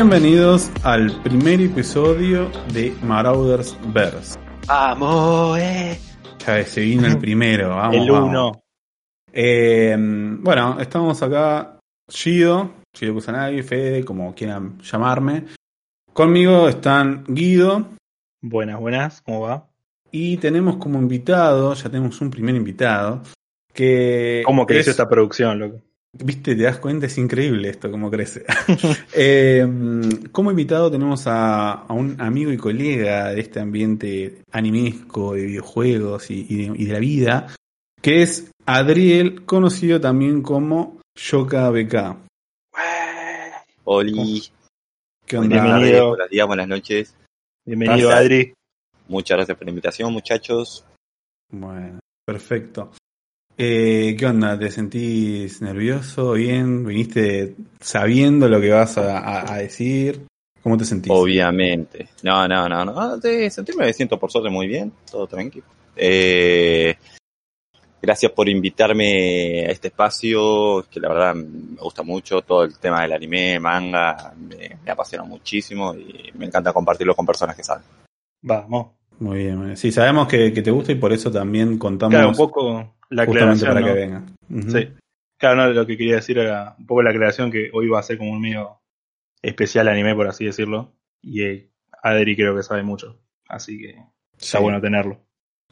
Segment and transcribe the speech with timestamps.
[0.00, 4.38] Bienvenidos al primer episodio de Marauders Verse.
[4.66, 5.98] Vamos, eh.
[6.46, 7.96] Ya se vino el primero, vamos.
[7.96, 8.28] El vamos.
[8.28, 8.62] uno.
[9.32, 11.78] Eh, bueno, estamos acá,
[12.10, 15.46] Gido, Gido Kusanagi, Fede, como quieran llamarme.
[16.12, 17.86] Conmigo están Guido
[18.42, 19.66] Buenas, buenas, ¿cómo va?
[20.12, 23.22] y tenemos como invitado, ya tenemos un primer invitado,
[23.72, 24.42] que...
[24.44, 25.80] ¿Cómo creció es- esta producción, loco?
[26.12, 28.44] Viste, te das cuenta, es increíble esto, cómo crece.
[29.14, 29.66] Eh,
[30.32, 36.30] como invitado tenemos a, a un amigo y colega de este ambiente animesco, de videojuegos
[36.30, 37.46] y, y de, y de la vida,
[38.02, 42.16] que es Adriel, conocido también como Yoka BK.
[43.84, 44.42] Oli,
[45.24, 45.62] ¿Qué onda?
[45.62, 46.08] Bienvenido.
[46.08, 47.16] buenos días, buenas noches.
[47.64, 48.20] Bienvenido, Gracias.
[48.24, 48.54] Adri.
[49.08, 50.84] Muchas gracias por la invitación, muchachos.
[51.50, 52.90] Bueno, perfecto.
[53.58, 54.58] Eh, ¿Qué onda?
[54.58, 56.32] ¿Te sentís nervioso?
[56.32, 56.84] ¿Bien?
[56.84, 60.26] ¿Viniste sabiendo lo que vas a, a- a decir?
[60.62, 61.12] ¿Cómo te sentís?
[61.14, 62.08] Obviamente.
[62.22, 63.16] No, no, no, no.
[63.18, 65.64] De sentirme me siento por suerte muy bien, todo tranquilo.
[65.96, 66.94] Eh,
[68.02, 73.02] gracias por invitarme a este espacio, que la verdad me gusta mucho todo el tema
[73.02, 77.84] del anime, manga, me, me apasiona muchísimo y me encanta compartirlo con personas que saben.
[78.42, 78.88] Vamos.
[79.18, 79.76] Muy bien, muy bien.
[79.76, 83.22] Sí, sabemos que, que te gusta y por eso también contamos Claro, un poco la
[83.22, 83.68] aclaración.
[83.68, 83.86] para ¿no?
[83.86, 84.22] que venga.
[84.68, 84.88] Sí.
[85.38, 88.02] Claro, no, lo que quería decir era un poco la aclaración que hoy va a
[88.02, 88.78] ser como un medio
[89.42, 90.92] especial anime, por así decirlo.
[91.22, 91.70] Y eh,
[92.02, 93.18] Adri creo que sabe mucho.
[93.48, 93.90] Así que
[94.36, 94.62] está Sí.
[94.62, 95.18] bueno tenerlo.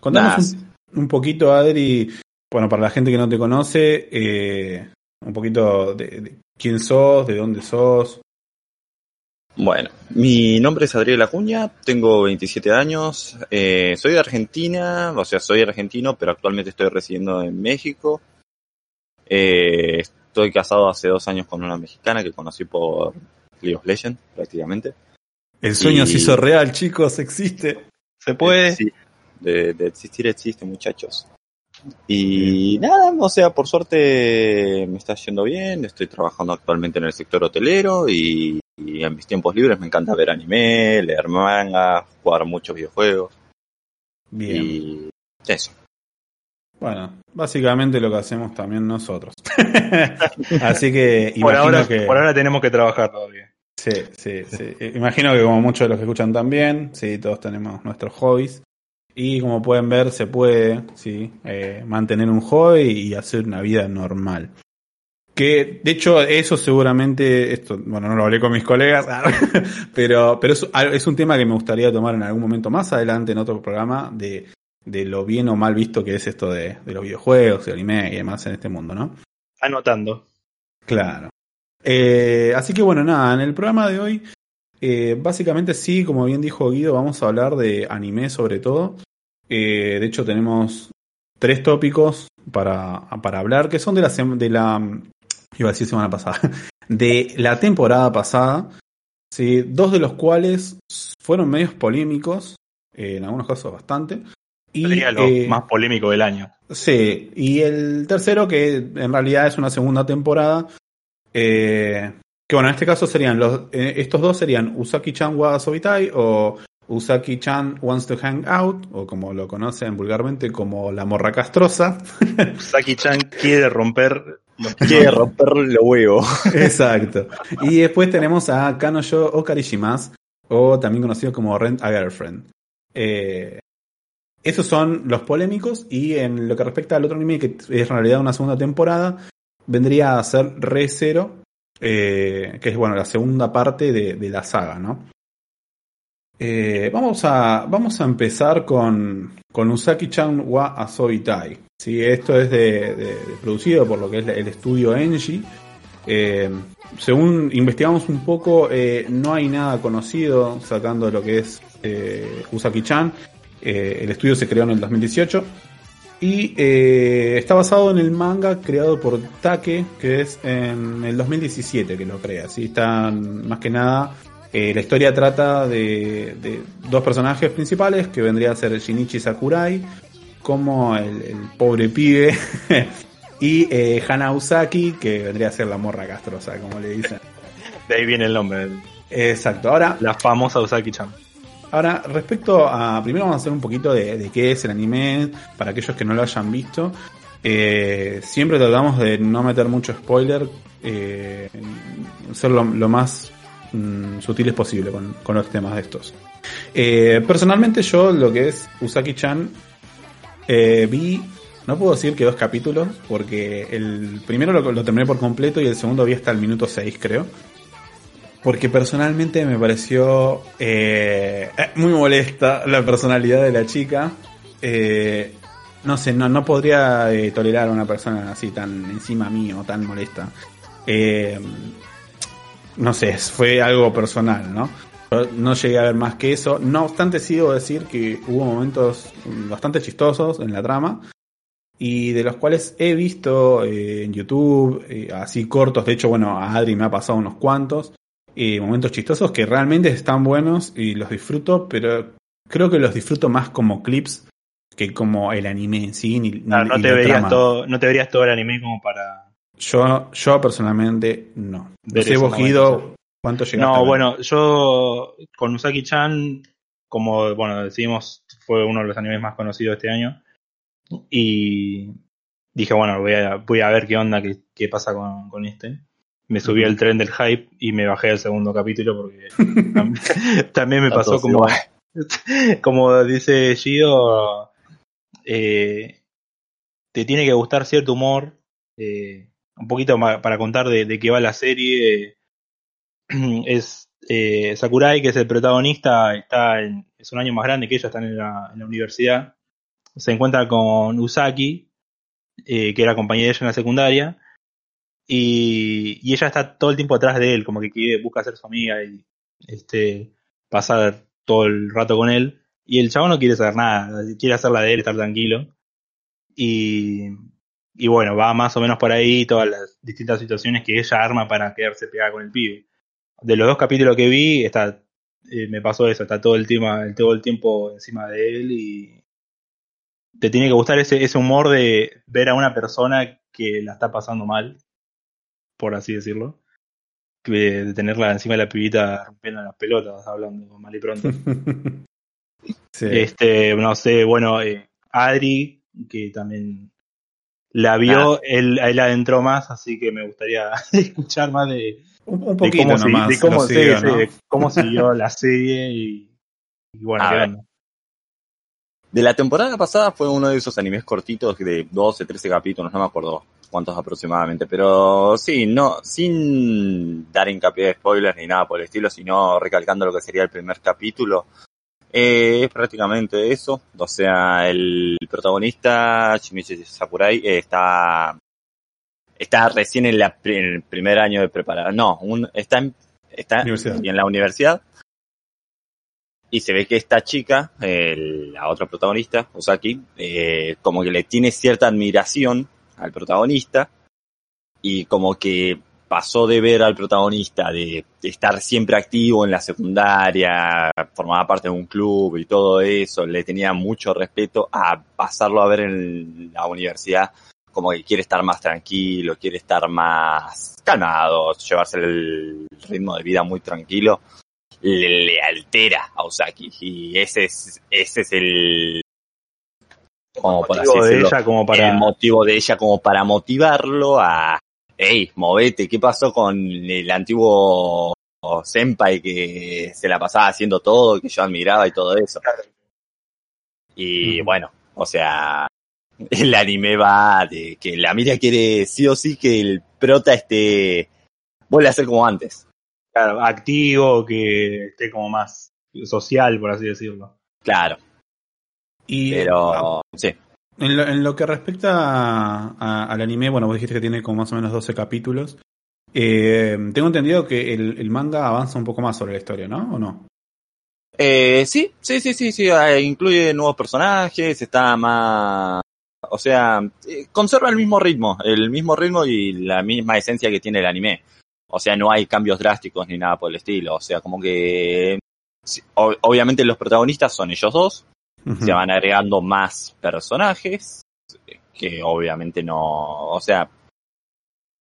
[0.00, 0.60] Contanos Nah,
[0.92, 2.10] un, un poquito, Adri,
[2.52, 4.88] bueno, para la gente que no te conoce, eh,
[5.24, 8.20] un poquito de, de quién sos, de dónde sos.
[9.56, 15.38] Bueno, mi nombre es Adriel Acuña, tengo 27 años, eh, soy de Argentina, o sea,
[15.38, 18.20] soy argentino, pero actualmente estoy residiendo en México.
[19.26, 23.14] Eh, estoy casado hace dos años con una mexicana que conocí por
[23.60, 24.92] League of Legends, prácticamente.
[25.60, 27.86] El sueño Y- se hizo real, chicos, existe.
[28.18, 28.74] ¿Se puede?
[28.74, 28.90] Sí,
[29.38, 31.28] de, de existir existe, muchachos.
[32.06, 37.12] Y nada, o sea, por suerte me está yendo bien, estoy trabajando actualmente en el
[37.12, 42.44] sector hotelero y, y en mis tiempos libres me encanta ver anime, leer manga, jugar
[42.44, 43.34] muchos videojuegos
[44.30, 44.62] Bien.
[44.62, 45.10] y
[45.46, 45.72] eso.
[46.80, 49.34] Bueno, básicamente lo que hacemos también nosotros.
[50.62, 52.00] Así que Por ahora, que.
[52.02, 53.50] por ahora tenemos que trabajar todavía.
[53.76, 54.76] Sí, sí, sí.
[54.94, 58.62] Imagino que como muchos de los que escuchan también, sí, todos tenemos nuestros hobbies.
[59.14, 63.86] Y como pueden ver, se puede, sí, eh, mantener un hobby y hacer una vida
[63.86, 64.50] normal.
[65.34, 69.06] Que, de hecho, eso seguramente, esto, bueno, no lo hablé con mis colegas,
[69.94, 73.32] pero, pero es, es un tema que me gustaría tomar en algún momento más adelante
[73.32, 74.46] en otro programa de,
[74.84, 78.12] de lo bien o mal visto que es esto de, de los videojuegos, de anime
[78.12, 79.14] y demás en este mundo, ¿no?
[79.60, 80.28] Anotando.
[80.86, 81.30] Claro.
[81.82, 84.22] Eh, así que bueno, nada, en el programa de hoy,
[84.86, 88.96] eh, básicamente sí, como bien dijo Guido, vamos a hablar de anime sobre todo.
[89.48, 90.90] Eh, de hecho, tenemos
[91.38, 95.00] tres tópicos para, para hablar, que son de la, de la,
[95.56, 96.38] iba a decir semana pasada,
[96.88, 98.68] de la temporada pasada,
[99.32, 99.62] ¿sí?
[99.62, 100.78] dos de los cuales
[101.18, 102.56] fueron medios polémicos,
[102.94, 104.22] eh, en algunos casos bastante.
[104.70, 106.52] Y, Sería lo más polémico del año.
[106.68, 110.66] Sí, y el tercero, que en realidad es una segunda temporada,
[111.32, 112.12] eh,
[112.48, 116.58] que bueno, en este caso serían los, eh, estos dos serían Usaki-chan wa Sobitai o
[116.88, 121.98] Usaki-chan wants to hang out, o como lo conocen vulgarmente como la morra castrosa.
[122.58, 124.40] Saki-chan quiere romper
[124.78, 126.46] Quiere romper los huevos.
[126.54, 127.28] Exacto.
[127.62, 130.12] Y después tenemos a Kanoyo Okarishimas,
[130.48, 132.50] o también conocido como Rent a Girlfriend.
[132.94, 133.58] Eh,
[134.42, 137.88] esos son los polémicos, y en lo que respecta al otro anime, que es en
[137.88, 139.18] realidad una segunda temporada,
[139.66, 141.42] vendría a ser Re Zero,
[141.80, 145.06] eh, que es bueno, la segunda parte de, la saga, ¿no?
[146.38, 151.58] Eh, vamos, a, vamos a empezar con, con Usaki-chan wa Asobitai.
[151.78, 152.02] ¿sí?
[152.02, 155.42] Esto es de, producido por lo que es el estudio Engie.
[156.06, 156.50] Eh,
[156.98, 158.68] según investigamos un poco,
[159.08, 161.62] no hay nada conocido sacando lo que es
[162.52, 163.12] Usaki-chan.
[163.60, 165.44] El estudio se creó en el 2018
[166.24, 171.98] y eh, está basado en el manga creado por Take, que es en el 2017
[171.98, 172.48] que lo crea.
[172.48, 172.64] ¿sí?
[172.64, 174.14] Están más que nada.
[174.50, 179.82] eh, la historia trata de, de dos personajes principales que vendría a ser Shinichi Sakurai
[180.40, 182.34] como el, el pobre pibe
[183.40, 187.18] y eh, Hana Usaki que vendría a ser la morra castrosa como le dicen.
[187.86, 188.70] De ahí viene el nombre.
[189.10, 189.68] Exacto.
[189.68, 191.10] Ahora La famosa Usaki-chan.
[191.74, 193.02] Ahora, respecto a.
[193.02, 195.28] Primero vamos a hacer un poquito de, qué es el anime,
[195.58, 196.92] para aquellos que no lo hayan visto.
[197.42, 200.48] Eh, siempre tratamos de no meter mucho spoiler,
[200.84, 201.50] eh,
[202.32, 203.32] ser lo, más
[203.72, 206.14] mm, sutiles posible con, con los temas de estos.
[206.72, 209.50] Eh, personalmente yo lo que es Usaki-chan
[210.46, 211.20] vi,
[211.66, 215.66] no puedo decir que dos capítulos, porque el primero lo, lo terminé por completo y
[215.66, 217.26] el segundo vi hasta el minuto 6 creo.
[218.44, 224.12] Porque personalmente me pareció eh, eh, muy molesta la personalidad de la chica.
[224.60, 225.32] Eh,
[225.84, 229.86] no sé, no, no podría eh, tolerar a una persona así tan encima mío, tan
[229.86, 230.28] molesta.
[230.86, 231.40] Eh,
[232.76, 234.68] no sé, fue algo personal, ¿no?
[235.38, 236.58] No llegué a ver más que eso.
[236.58, 239.10] No obstante, sí debo decir que hubo momentos
[239.48, 241.00] bastante chistosos en la trama.
[241.78, 245.86] Y de los cuales he visto en YouTube, así cortos.
[245.86, 247.94] De hecho, bueno, a Adri me ha pasado unos cuantos.
[248.36, 252.14] Eh, momentos chistosos que realmente están buenos y los disfruto, pero
[252.48, 254.26] creo que los disfruto más como clips
[254.76, 256.20] que como el anime en sí.
[256.20, 259.30] Ni, Claro, ni- no, te verías todo, no te verías todo el anime como para.
[259.56, 261.72] Yo, yo personalmente no.
[262.02, 262.94] Sé, vos, Guido.
[263.22, 266.42] ¿cuánto llegaste No, bueno, yo con Usaki-chan,
[266.88, 270.22] como bueno, decimos, fue uno de los animes más conocidos este año.
[271.08, 271.92] Y
[272.52, 275.80] dije, bueno, voy a, voy a ver qué onda, qué, qué pasa con, con este.
[276.28, 279.28] Me subí al tren del hype y me bajé al segundo capítulo porque
[279.74, 281.46] tam- también me Está pasó como,
[282.62, 284.50] como dice Gido,
[285.24, 286.02] eh,
[286.92, 288.38] te tiene que gustar cierto humor.
[288.78, 292.16] eh, un poquito para contar de, de qué va la serie.
[293.46, 297.76] es eh, Sakurai, que es el protagonista, está en- es un año más grande que
[297.76, 299.34] ella, están en la, en la universidad.
[299.96, 301.70] Se encuentra con Usaki,
[302.46, 304.18] eh, que era compañera de ella en la secundaria.
[305.06, 308.46] Y, ella está todo el tiempo atrás de él, como que quiere, busca ser su
[308.46, 309.04] amiga y
[309.46, 310.12] este,
[310.48, 312.40] pasar todo el rato con él.
[312.64, 315.54] Y el chavo no quiere saber nada, quiere hacer la de él, estar tranquilo.
[316.36, 317.10] Y,
[317.88, 321.54] bueno, va más o menos por ahí todas las distintas situaciones que ella arma para
[321.54, 322.66] quedarse pegada con el pibe.
[323.22, 324.82] De los dos capítulos que vi, está,
[325.30, 329.04] eh, me pasó eso, está todo el, tema, todo el tiempo encima de él y
[330.20, 334.26] te tiene que gustar ese humor de ver a una persona que la está pasando
[334.26, 334.58] mal,
[335.56, 336.40] por así decirlo,
[337.22, 337.30] que
[337.64, 341.08] de tenerla encima de la pibita rompiendo las pelotas, hablando mal y pronto.
[342.72, 342.86] Sí.
[342.90, 346.70] Este, no sé, bueno, eh, Adri, que también
[347.52, 352.28] la vio, él, él adentró más, así que me gustaría escuchar más de, un, un
[352.30, 353.08] de poquito cómo, si- nomás.
[353.08, 356.10] de cómo, de cómo siguió la serie y,
[356.72, 357.24] y bueno, A qué ver.
[357.28, 357.44] onda.
[358.94, 362.78] De la temporada pasada fue uno de esos animes cortitos de 12, 13 capítulos, no
[362.78, 368.60] me acuerdo cuántos aproximadamente, pero sí, no, sin dar hincapié de spoilers ni nada por
[368.60, 371.26] el estilo, sino recalcando lo que sería el primer capítulo.
[371.92, 378.16] Eh, es prácticamente eso, o sea, el protagonista, Shinichi Sakurai, eh, está,
[379.18, 382.72] está recién en, la, en el primer año de preparación, no, un- está, en,
[383.10, 384.62] está en la universidad,
[386.34, 391.04] y se ve que esta chica, el- la otra protagonista, Osaki, eh, como que le
[391.04, 393.70] tiene cierta admiración al protagonista
[394.60, 399.40] y como que pasó de ver al protagonista de, de estar siempre activo en la
[399.40, 405.40] secundaria, formaba parte de un club y todo eso, le tenía mucho respeto a pasarlo
[405.40, 407.12] a ver en la universidad
[407.52, 413.22] como que quiere estar más tranquilo, quiere estar más calmado, llevarse el ritmo de vida
[413.22, 414.00] muy tranquilo
[414.64, 416.50] le, le altera a Osaki.
[416.60, 418.80] Y ese es ese es el
[420.20, 423.98] como así Motivo de decirlo, ella como para el motivo de ella como para motivarlo
[423.98, 424.38] a
[424.76, 427.92] hey movete qué pasó con el antiguo
[428.44, 432.20] senpai que se la pasaba haciendo todo que yo admiraba y todo eso
[433.74, 435.48] y bueno o sea
[436.10, 440.88] el anime va de que la mira quiere sí o sí que el prota esté
[441.48, 442.46] vuelve a ser como antes
[442.94, 445.52] claro, activo, que esté como más
[445.84, 447.18] social, por así decirlo.
[447.42, 447.76] claro
[448.86, 450.14] Y pero sí
[450.58, 454.02] En lo, en lo que respecta a- a- al anime, bueno, vos dijiste que tiene
[454.02, 455.36] como más o menos 12 capítulos.
[455.92, 459.74] Eh, tengo entendido que el, el manga avanza un poco más sobre la historia, ¿no?
[459.74, 460.06] ¿O no?
[460.96, 465.60] Eh, sí, sí, sí, sí, sí, eh, incluye nuevos personajes, está más,
[466.08, 470.38] o sea, eh, conserva el mismo ritmo, el mismo ritmo y la misma esencia que
[470.38, 471.02] tiene el anime.
[471.54, 473.76] O sea, no hay cambios drásticos ni nada por el estilo.
[473.76, 474.98] O sea, como que,
[475.74, 477.86] o- obviamente los protagonistas son ellos dos,
[478.40, 480.82] se van agregando más personajes,
[481.52, 483.48] que obviamente no, o sea,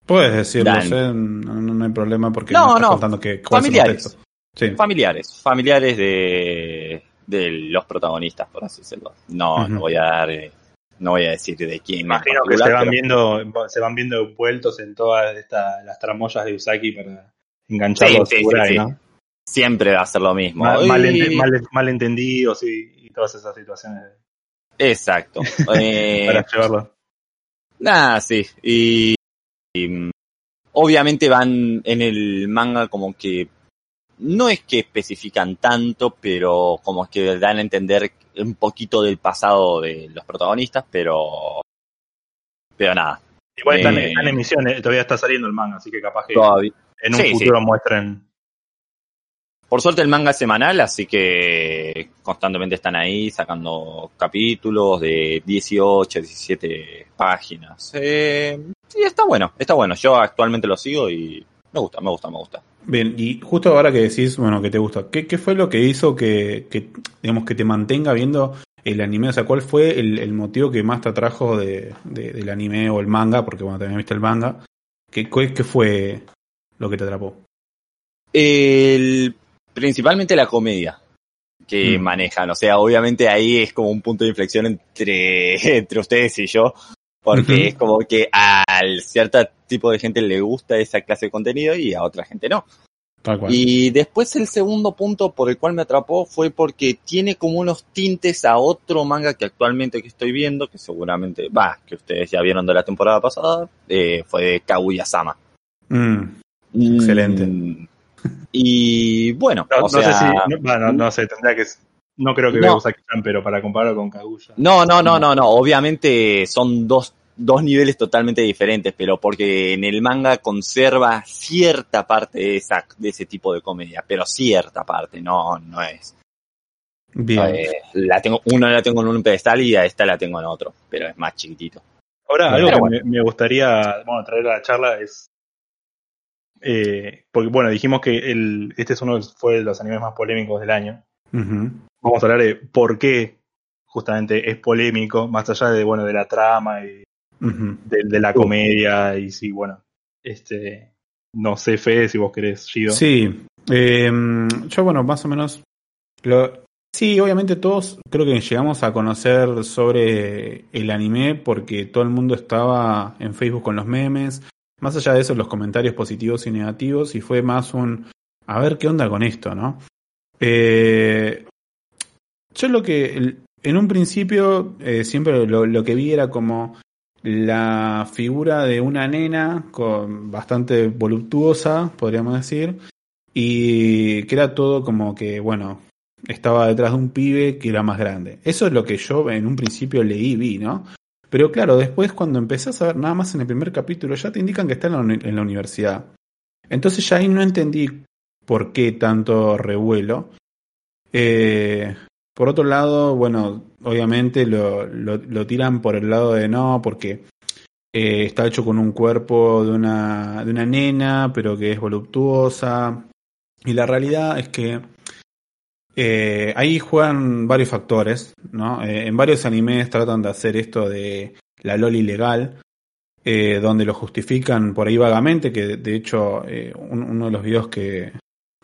[0.06, 3.62] Puedes decirlo, sé, no, no- hay problema porque No, no, estás no, contando que cuál
[3.62, 4.18] es el familiares.
[4.54, 4.70] Sí.
[4.72, 9.14] familiares, familiares de, de los protagonistas, por así decirlo.
[9.28, 10.52] No, no voy a dar, eh,
[10.98, 12.00] no voy a decir de quién.
[12.00, 16.44] Imagino que se van pero- viendo, se van viendo envueltos en todas estas las tramoyas
[16.44, 17.32] de Usaki para
[17.68, 18.76] engancharlo Sí, sí, sí,
[19.46, 20.64] siempre va a ser lo mismo.
[20.64, 20.86] Mal,
[21.72, 24.02] malentendidos y, y todas esas situaciones
[24.78, 25.40] Exacto.
[25.80, 26.94] Eh, para llevarlo.
[27.78, 28.46] Nada, sí.
[28.62, 29.14] Y,
[29.74, 30.10] y, mm,
[30.72, 33.48] obviamente van en el manga como que
[34.18, 39.80] no es que especifican tanto, pero como que dan a entender un poquito del pasado
[39.80, 41.60] de los protagonistas, pero
[42.76, 43.20] pero nada.
[43.56, 46.26] Igual están, eh, están en emisión, eh, todavía está saliendo el manga, así que capaz
[46.26, 46.72] que Todavía.
[47.00, 48.24] en un sí, futuro muestren.
[49.68, 56.20] Por suerte el manga es semanal, así que constantemente están ahí sacando capítulos de 18,
[56.20, 57.90] 17 páginas.
[57.94, 59.94] Eh, sí, está bueno, está bueno.
[59.94, 61.44] Yo actualmente lo sigo y
[61.74, 62.62] me gusta, me gusta, me gusta.
[62.86, 65.80] Bien, y justo ahora que decís, bueno, que te gusta, ¿qué, qué fue lo que
[65.80, 66.88] hizo que, que,
[67.22, 68.54] digamos, que te mantenga viendo
[68.84, 69.28] el anime?
[69.28, 72.88] O sea, ¿cuál fue el, el motivo que más te atrajo de, de- del anime
[72.90, 73.44] o el manga?
[73.44, 74.64] Porque bueno, también viste el manga.
[75.10, 76.22] ¿Qué, qué, fue
[76.78, 77.36] lo que te atrapó?
[78.32, 79.34] El,
[79.72, 80.98] principalmente la comedia
[81.66, 82.02] que Mm.
[82.02, 82.50] manejan.
[82.50, 86.74] O sea, obviamente ahí es como un punto de inflexión entre, entre ustedes y yo.
[87.22, 89.38] Porque es como que al cierto
[89.74, 92.64] tipo de gente le gusta esa clase de contenido y a otra gente no.
[93.22, 93.54] Tal cual.
[93.54, 97.84] Y después el segundo punto por el cual me atrapó fue porque tiene como unos
[97.92, 102.42] tintes a otro manga que actualmente que estoy viendo, que seguramente, va, que ustedes ya
[102.42, 105.36] vieron de la temporada pasada, eh, fue de Kaguya-sama.
[105.88, 106.22] Mm,
[106.96, 107.46] Excelente.
[107.46, 107.86] Mm,
[108.52, 110.24] Y bueno, No, o no sea, sé si.
[110.50, 111.64] No, bueno, no sé, tendría que.
[112.16, 112.62] No creo que No.
[112.62, 114.54] vea Usaki-chan, pero para compararlo con Kaguya.
[114.58, 119.84] no, no, no, no, no, obviamente son dos, dos niveles totalmente diferentes, pero porque en
[119.84, 125.20] el manga conserva cierta parte de, esa, de ese tipo de comedia, pero cierta parte,
[125.20, 126.16] no, no es.
[127.12, 127.54] bien.
[127.54, 130.46] Eh, la tengo, una la tengo en un pedestal y a esta la tengo en
[130.46, 131.82] otro, pero es más chiquitito.
[132.28, 132.98] Ahora, Pero algo que bueno.
[133.04, 135.26] me, me gustaría bueno, traer a la charla es.
[136.60, 140.14] eh, porque, bueno, dijimos que el, este es uno de, fue de los animes más
[140.14, 141.02] polémicos del año.
[141.32, 143.38] Vamos a hablar de por qué
[143.86, 147.02] justamente es polémico, más allá de, bueno, de la trama y
[147.40, 149.18] De, de la comedia.
[149.18, 149.82] Y sí, bueno,
[150.22, 150.92] este.
[151.34, 152.92] No sé, Fede, si vos querés, Gido.
[152.92, 154.10] Sí, eh,
[154.68, 155.62] yo bueno, más o menos,
[156.22, 156.64] lo,
[156.94, 162.34] sí, obviamente todos creo que llegamos a conocer sobre el anime porque todo el mundo
[162.34, 164.42] estaba en Facebook con los memes,
[164.80, 168.06] más allá de eso los comentarios positivos y negativos y fue más un,
[168.46, 169.78] a ver qué onda con esto, ¿no?
[170.40, 171.46] Eh,
[172.54, 176.76] yo lo que, en un principio, eh, siempre lo, lo que vi era como
[177.24, 182.78] la figura de una nena con bastante voluptuosa, podríamos decir,
[183.32, 185.80] y que era todo como que, bueno,
[186.28, 188.38] estaba detrás de un pibe que era más grande.
[188.44, 190.84] Eso es lo que yo en un principio leí vi, ¿no?
[191.30, 194.38] Pero claro, después cuando empezás a ver nada más en el primer capítulo, ya te
[194.38, 196.04] indican que está en la, uni- en la universidad.
[196.68, 198.04] Entonces ya ahí no entendí
[198.46, 200.30] por qué tanto revuelo.
[201.12, 201.96] Eh,
[202.34, 207.24] por otro lado, bueno, obviamente lo, lo, tiran por el lado de no, porque
[207.94, 213.04] eh, está hecho con un cuerpo de una, de una nena, pero que es voluptuosa.
[213.64, 214.80] Y la realidad es que
[215.94, 218.84] eh, ahí juegan varios factores, ¿no?
[218.84, 222.60] Eh, en varios animes tratan de hacer esto de la loli legal,
[223.24, 226.42] donde lo justifican por ahí vagamente, que de hecho
[226.76, 228.12] un- uno de los videos que,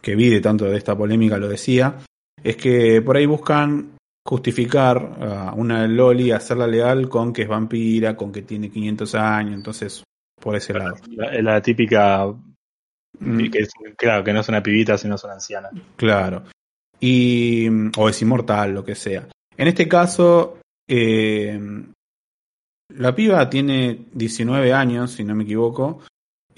[0.02, 1.96] que vi de tanto de esta polémica lo decía,
[2.42, 8.16] es que por ahí buscan justificar a una loli, hacerla legal con que es vampira,
[8.16, 10.04] con que tiene 500 años, entonces
[10.40, 10.96] por ese lado.
[11.10, 12.26] La, la típica.
[13.18, 13.50] Mm.
[13.50, 15.70] Que es, claro, que no es una pibita, sino es una anciana.
[15.96, 16.44] Claro.
[16.98, 19.26] Y, o es inmortal, lo que sea.
[19.56, 21.58] En este caso, eh,
[22.94, 26.02] la piba tiene 19 años, si no me equivoco.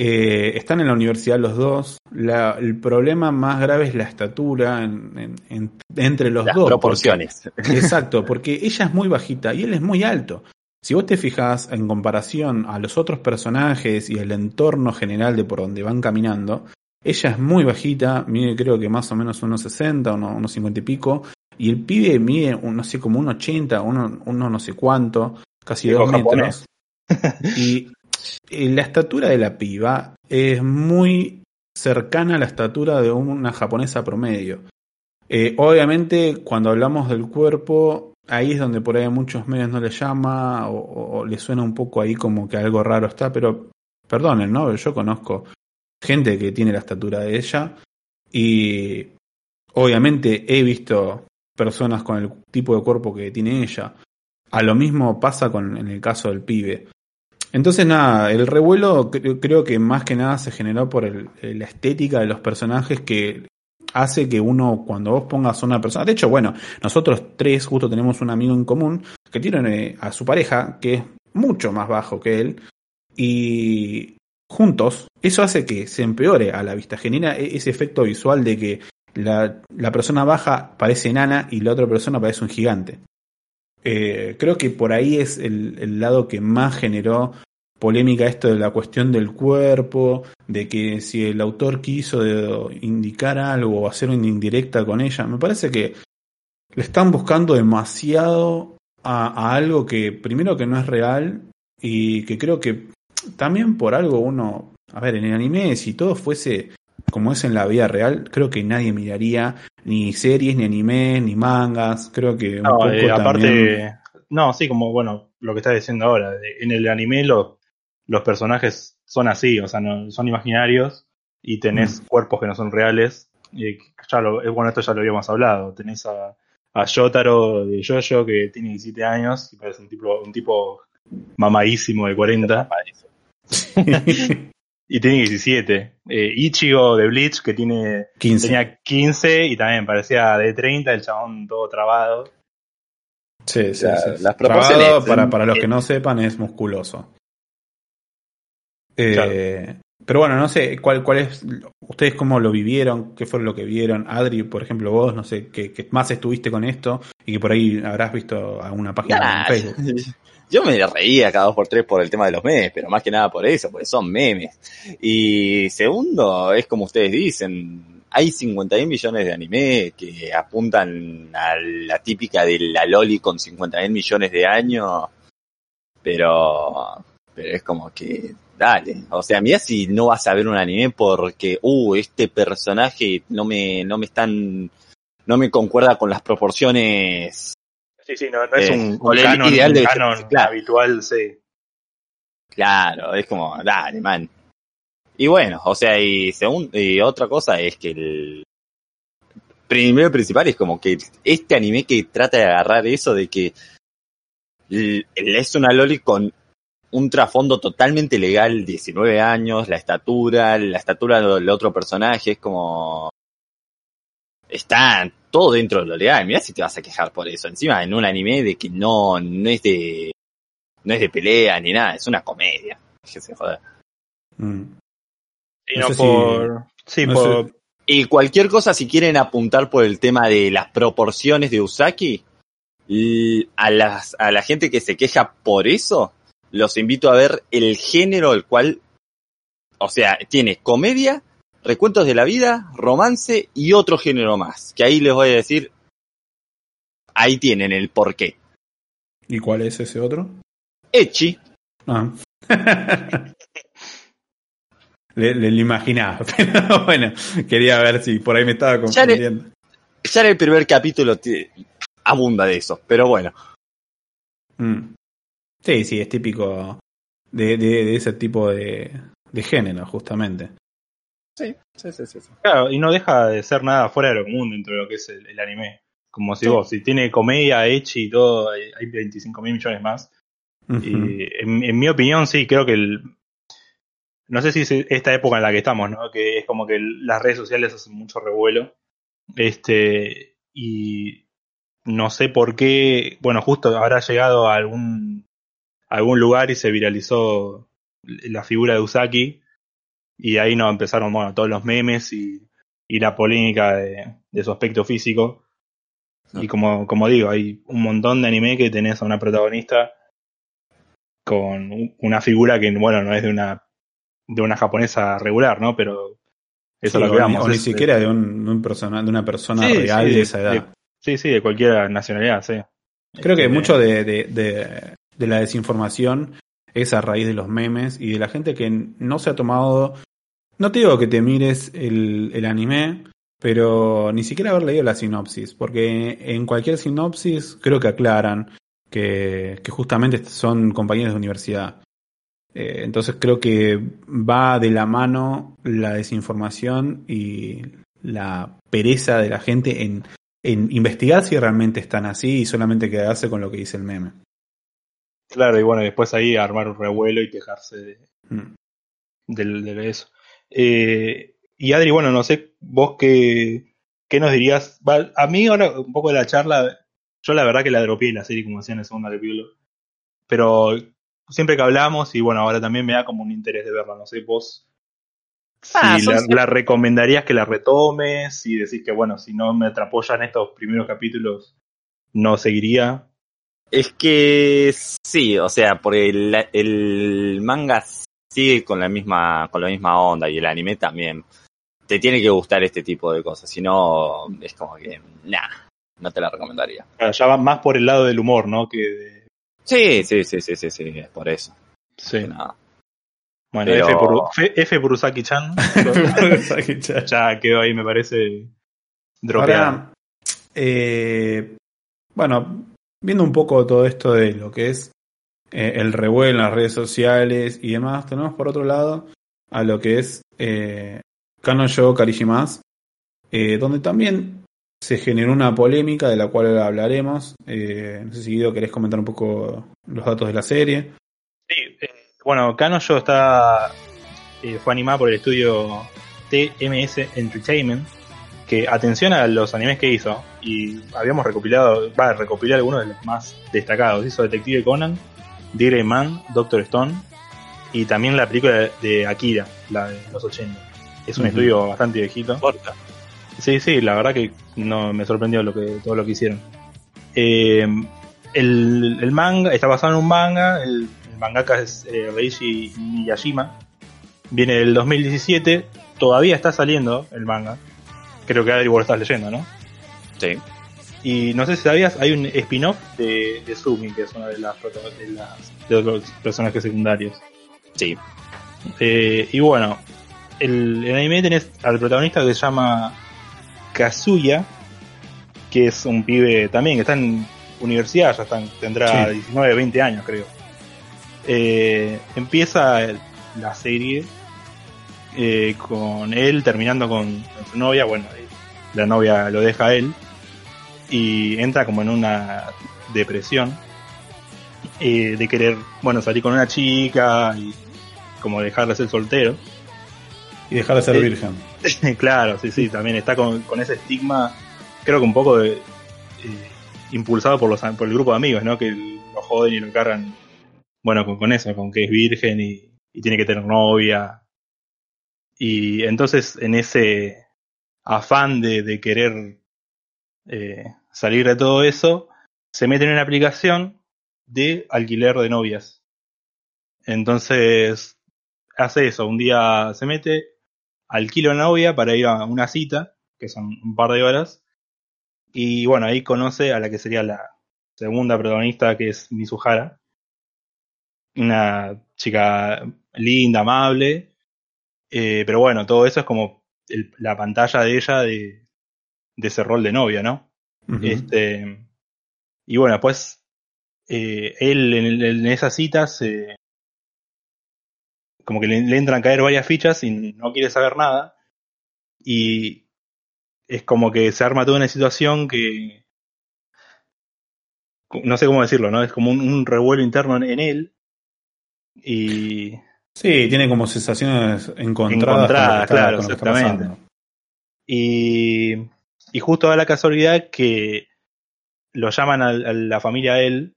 [0.05, 1.99] Eh, están en la universidad los dos.
[2.11, 6.67] La- el problema más grave es la estatura en- en- en- entre los Las dos.
[6.67, 7.49] proporciones.
[7.55, 10.43] porque- exacto, porque ella es muy bajita y él es muy alto.
[10.85, 15.45] Si vos te fijas en comparación a los otros personajes y el entorno general de
[15.45, 16.65] por donde van caminando,
[17.05, 20.81] ella es muy bajita, mide creo que más o menos unos 60, unos, unos 50
[20.81, 21.23] y pico,
[21.57, 25.37] y el pibe mide, un- no sé, como un 80, uno, uno no sé cuánto,
[25.65, 26.65] casi dos metros.
[27.09, 27.57] japonés.
[27.57, 27.87] Y
[28.51, 31.43] la estatura de la piba es muy
[31.77, 34.61] cercana a la estatura de una japonesa promedio.
[35.29, 39.89] Eh, obviamente, cuando hablamos del cuerpo, ahí es donde por ahí muchos medios no le
[39.91, 43.71] llama o, o- o le suena un poco ahí como que algo raro está, pero
[44.07, 44.75] perdonen, ¿no?
[44.75, 45.45] Yo conozco
[46.03, 47.77] gente que tiene la estatura de ella
[48.31, 49.07] y
[49.75, 51.25] obviamente he visto
[51.57, 53.95] personas con el tipo de cuerpo que tiene ella.
[54.51, 56.89] A lo mismo pasa con en el caso del pibe.
[57.53, 61.67] Entonces nada, el revuelo cre- creo que más que nada se generó por el- la
[61.67, 63.47] estética de los personajes que
[63.95, 67.91] hace que uno, cuando vos pongas a una persona, de hecho, bueno, nosotros tres justo
[67.91, 71.03] tenemos un amigo en común que tiene eh, a su pareja, que es
[71.35, 72.61] mucho más bajo que él,
[73.17, 74.17] y
[74.51, 78.57] juntos, eso hace que se empeore a la vista, genera e-, ese efecto visual de
[78.59, 78.81] que
[79.15, 82.99] la, la persona baja parece enana y la otra persona parece un gigante.
[83.85, 87.33] Eh, creo que por ahí es el, el, lado que más generó
[87.79, 93.81] polémica esto de la cuestión del cuerpo, de que si el autor quiso indicar algo
[93.81, 95.95] o hacer una indirecta con ella, me parece que
[96.75, 101.43] le están buscando demasiado a, a algo que primero que no es real
[101.81, 102.87] y que creo que
[103.37, 106.71] también por algo uno, a ver, en el anime si todo fuese
[107.11, 111.37] como es en la vida real, creo que nadie miraría ni series, ni anime, ni
[111.37, 112.11] mangas.
[112.13, 113.95] Creo que un no, poco eh, aparte, también...
[114.31, 117.59] no, sí, como bueno, lo que estás diciendo ahora, en el anime los,
[118.07, 121.07] los personajes son así, o sea, no, son imaginarios
[121.43, 122.07] y tenés Mm.
[122.07, 123.29] cuerpos que no son reales.
[123.53, 123.77] Y
[124.11, 125.75] ya lo, eh, bueno, esto ya lo habíamos hablado.
[125.75, 126.35] Tenés a,
[126.75, 130.81] a Yotaro de Jojo que tiene 17 años y parece un tipo, un tipo
[131.37, 132.69] mamadísimo de 40
[134.95, 135.93] y tiene 17.
[136.11, 138.47] Eh, Ichigo de Bleach que tiene 15.
[138.47, 142.25] tenía 15 y también parecía de 30, el chabón todo trabado.
[143.47, 144.23] Sí, sí, La- sí.
[144.23, 147.09] las proporciones, para, para los que no sepan, es musculoso.
[148.95, 151.43] Eh, Pero bueno, no sé, ¿cuál, ¿cuál es?
[151.81, 153.15] ¿Ustedes cómo lo vivieron?
[153.15, 154.05] ¿Qué fue lo que vieron?
[154.09, 157.53] Adri, por ejemplo, vos, no sé, que, que más estuviste con esto y que por
[157.53, 159.77] ahí habrás visto alguna página Nah, en Facebook.
[160.53, 163.03] Yo me reía cada dos por tres por el tema de los memes, pero más
[163.03, 164.55] que nada por eso, porque son memes.
[165.01, 171.99] Y segundo, es como ustedes dicen, hay 51 millones de anime que apuntan a la
[172.01, 175.05] típica de la Loli con 51 millones de años,
[176.03, 177.03] pero,
[177.35, 180.91] pero es como que, dale, o sea, mira si no vas a ver un anime
[180.91, 184.71] porque, uh, este personaje no me, no me están,
[185.25, 187.55] no me concuerda con las proporciones
[188.13, 190.51] Sí, sí, no, no es Eh, un, canon, ideal un canon claro.
[190.51, 191.39] habitual, sí.
[192.51, 194.29] Claro, es como, dale, man.
[195.17, 198.45] Y bueno, o sea, y, segun- y otra cosa es que el
[199.67, 203.55] primero principal es como que este anime que trata de agarrar eso de que
[204.69, 206.31] es una loli con
[206.91, 213.09] un trasfondo totalmente legal, 19 años, la estatura, la estatura del otro personaje, es como...
[214.49, 216.25] Está todo dentro de lo legal.
[216.27, 217.49] Mirá si te vas a quejar por eso.
[217.49, 220.13] Encima en un anime de que no, no es de
[220.85, 222.79] no es de pelea ni nada, es una comedia.
[223.05, 223.59] Déjese joder.
[224.37, 224.63] Mm.
[225.67, 226.65] Y No no, sé si- por.
[226.87, 227.47] sí, no por.
[227.49, 227.55] sé.
[227.87, 232.25] Y cualquier cosa, si quieren apuntar por el tema de las proporciones de Usaki,
[233.57, 236.13] a, las, a la gente que se queja por eso,
[236.53, 238.81] los invito a ver el género el cual,
[239.79, 241.23] o sea, tiene comedia,
[241.65, 244.73] recuentos de la vida, romance y otro género más.
[244.75, 245.71] Que ahí les voy a decir,
[247.15, 248.37] ahí tienen el porqué.
[249.29, 250.29] ¿Y cuál es ese otro?
[250.93, 251.39] Echi,
[251.87, 252.09] Ah.
[255.15, 257.13] le, le, lo imaginaba, pero bueno,
[257.49, 259.45] quería ver si por ahí me estaba confundiendo.
[260.05, 261.19] ya en el primer capítulo
[262.05, 263.33] abunda de eso, pero bueno.
[264.59, 264.95] Mm.
[265.65, 266.79] Sí, sí, es típico
[267.31, 268.91] de, de, de ese tipo de,
[269.31, 270.51] de género, justamente.
[271.47, 272.21] Sí, sí, sí, sí.
[272.21, 272.29] sí.
[272.43, 274.95] Claro, y no deja de ser nada fuera de lo común dentro de lo que
[274.97, 275.81] es el, el anime.
[276.11, 276.51] Como si Sí.
[276.51, 280.11] vos, si tiene comedia, echi y todo, hay hay 25 mil millones más.
[280.83, 283.03] Y en, en mi opinión, sí, creo que el.
[284.29, 286.11] No sé si es esta época en la que estamos, ¿no?
[286.11, 288.75] Que es como que el- las redes sociales hacen mucho revuelo.
[289.37, 290.37] Este.
[290.55, 291.27] Y
[291.85, 293.19] no sé por qué.
[293.21, 295.27] Bueno, justo habrá llegado a algún,
[295.89, 297.69] a algún lugar y se viralizó
[298.03, 299.42] la figura de Usaki.
[300.19, 302.49] Y ahí no empezaron, bueno, todos los memes y,
[302.89, 305.45] y la polémica de, de su aspecto físico.
[306.35, 309.93] Y como, como digo, hay un montón de anime que tenés a una protagonista
[311.25, 313.63] con un- una figura que, bueno, no es de una
[314.29, 315.77] de una japonesa regular, ¿no?
[315.77, 316.19] Pero
[316.81, 317.45] eso Sí, es lo que o, ni, vamos.
[317.45, 320.41] o ni es- siquiera de, un, persona, de una persona Sí, real sí, de esa
[320.41, 320.53] edad.
[320.55, 322.55] de- sí, sí, de cualquier nacionalidad, sí.
[323.21, 326.35] Creo que Este, mucho de, de, de, de la desinformación
[326.75, 329.95] es a raíz de los memes y de la gente que no se ha tomado.
[330.59, 333.05] No te digo que te mires el, el anime,
[333.41, 338.51] pero ni siquiera haber leído la sinopsis, porque en cualquier sinopsis creo que aclaran
[338.89, 341.83] que, que justamente son compañeros de universidad.
[342.55, 347.63] Eh, entonces creo que va de la mano la desinformación y
[348.03, 350.05] la pereza de la gente en,
[350.45, 354.13] en investigar si realmente están así y solamente quedarse con lo que dice el meme.
[355.33, 358.55] Claro, y bueno, después ahí armar un revuelo y quejarse de, Mm.
[359.29, 360.09] del- de eso.
[360.51, 363.75] Eh, y Adri, bueno, no sé vos qué,
[364.09, 364.81] ¿qué nos dirías?
[365.17, 366.79] A mí ahora un poco de la charla,
[367.23, 369.45] yo la verdad que la dropeé la serie como decía en el segundo capítulo,
[370.27, 370.71] pero
[371.29, 374.07] siempre que hablamos y bueno, ahora también me da como un interés de verla, no
[374.07, 374.69] sé, vos
[375.63, 379.33] si Ah, son la, siempre- la recomendarías que la retomes y decís que bueno, si
[379.33, 381.57] no me atrapó ya en estos primeros capítulos,
[382.13, 383.09] no seguiría.
[383.73, 384.71] Es que
[385.03, 387.83] sí, o sea, por el, el manga
[388.31, 391.25] sigue con la misma con la misma onda y el anime también.
[391.87, 395.49] Te tiene que gustar este tipo de cosas, si no es como que nah,
[396.01, 396.85] no te la recomendaría.
[396.99, 398.69] Claro, Ya va más por el lado del humor, ¿no?
[398.69, 399.27] Que de-
[399.65, 401.55] Sí, sí, sí, sí, sí, sí, es por eso.
[401.97, 402.27] sí.
[402.29, 402.55] Nada.
[403.55, 405.55] Bueno, Pero- F, por, F, F por Usaki-chan.
[407.07, 408.47] ya quedó ahí, me parece,
[409.21, 409.65] dropeado.
[409.65, 409.93] Ahora,
[410.55, 411.57] eh,
[412.15, 412.65] bueno,
[413.03, 414.93] viendo un poco todo esto de lo que es
[415.51, 419.07] eh, el revuelo en las redes sociales y demás, tenemos por otro lado
[419.51, 421.01] a lo que es eh,
[421.41, 422.63] Kanoyo Karishimas,
[423.31, 424.43] eh, donde también
[424.83, 427.37] se generó una polémica de la cual hablaremos.
[427.47, 430.93] Eh, no sé si Guido querés comentar un poco los datos de la serie.
[431.49, 431.89] Sí, eh,
[432.25, 433.71] bueno, Kanojo está
[434.43, 435.87] eh, fue animada por el estudio
[436.31, 437.87] TMS Entertainment,
[438.53, 442.93] que atención a los animes que hizo, y habíamos recopilado, va a recopilar algunos de
[442.93, 444.05] los más destacados.
[444.05, 444.99] Hizo Detective Conan,
[445.55, 446.93] Grey Man, Doctor Stone,
[447.73, 450.55] y también la película de Akira, la de los 80.
[451.07, 452.39] Es un estudio bastante viejito.
[452.39, 452.75] Corta.
[453.39, 456.39] Sí, sí, la verdad que no me sorprendió lo que, todo lo que hicieron.
[457.15, 457.67] Eh,
[458.35, 463.59] el, el manga está basado en un manga, el, el mangaka es eh, Reishi Miyashima,
[464.29, 465.65] viene del 2017,
[465.97, 467.57] todavía está saliendo el manga,
[468.27, 469.45] creo que Adri vos lo estás leyendo, ¿no?
[470.19, 470.39] Sí.
[471.05, 474.39] Y no sé si sabías, hay un spin-off de, de Sumi, que es una de
[474.39, 477.19] las, de las de los personajes secundarios.
[477.75, 477.97] Sí.
[478.79, 479.79] Eh, y bueno,
[480.39, 482.95] el, el anime tenés al protagonista que se llama
[483.73, 484.45] Kazuya,
[485.51, 487.27] que es un pibe también que está en
[487.61, 489.15] universidad, ya están, tendrá Sí.
[489.15, 490.27] 19, 20 años creo.
[491.27, 492.81] Eh, empieza
[493.41, 494.05] la serie
[495.17, 498.27] eh, con él terminando con, su novia, bueno, eh,
[498.75, 499.93] la novia lo deja a él
[500.91, 502.45] y entra como en una
[502.93, 503.57] depresión
[504.81, 507.53] eh, de querer, bueno, salir con una chica y
[508.21, 509.37] como dejar de ser soltero.
[510.51, 511.37] Y dejar de ser Eh, virgen.
[511.99, 514.35] claro, sí, sí, también está con, con ese estigma,
[514.85, 516.49] creo que un poco de, eh,
[516.93, 518.59] impulsado por, los, por el grupo de amigos, ¿no?
[518.59, 520.15] Que lo joden y lo cargan,
[520.83, 524.22] bueno, con, con eso, con que es virgen y, y tiene que tener novia.
[525.45, 527.27] Y entonces en ese
[527.83, 529.41] afán de, de querer
[530.29, 532.09] eh, salir de todo eso,
[532.53, 533.83] se mete en una aplicación
[534.25, 535.83] de alquiler de novias.
[536.87, 537.99] Entonces
[538.57, 540.27] hace eso, un día se mete,
[540.87, 544.45] alquila una novia para ir a una cita, que son un par de horas,
[545.33, 547.33] y bueno, ahí conoce a la que sería la
[547.75, 549.81] segunda protagonista, que es Mizuhara,
[551.17, 554.12] una chica linda, amable,
[554.93, 558.47] eh, pero bueno, todo eso es como el- la pantalla de ella de,
[559.17, 560.31] de ese rol de novia, ¿no?
[560.87, 561.67] Este,
[562.47, 563.25] y bueno, pues
[563.89, 566.37] eh, él en, en esas citas eh,
[568.25, 571.17] como que le, le entran a caer varias fichas y no quiere saber nada.
[572.05, 572.69] Y
[573.49, 575.85] es como que se arma toda una situación que
[578.05, 578.83] no sé cómo decirlo, ¿no?
[578.83, 580.75] Es como un, un revuelo interno en, en él.
[581.75, 582.55] Y
[582.95, 584.93] Sí, tiene como sensaciones encontradas.
[585.25, 586.69] Encontradas, con claro, con exactamente.
[587.67, 588.55] Y,
[589.13, 590.89] y justo da la casualidad que
[591.73, 593.55] lo llaman a, a la familia de él,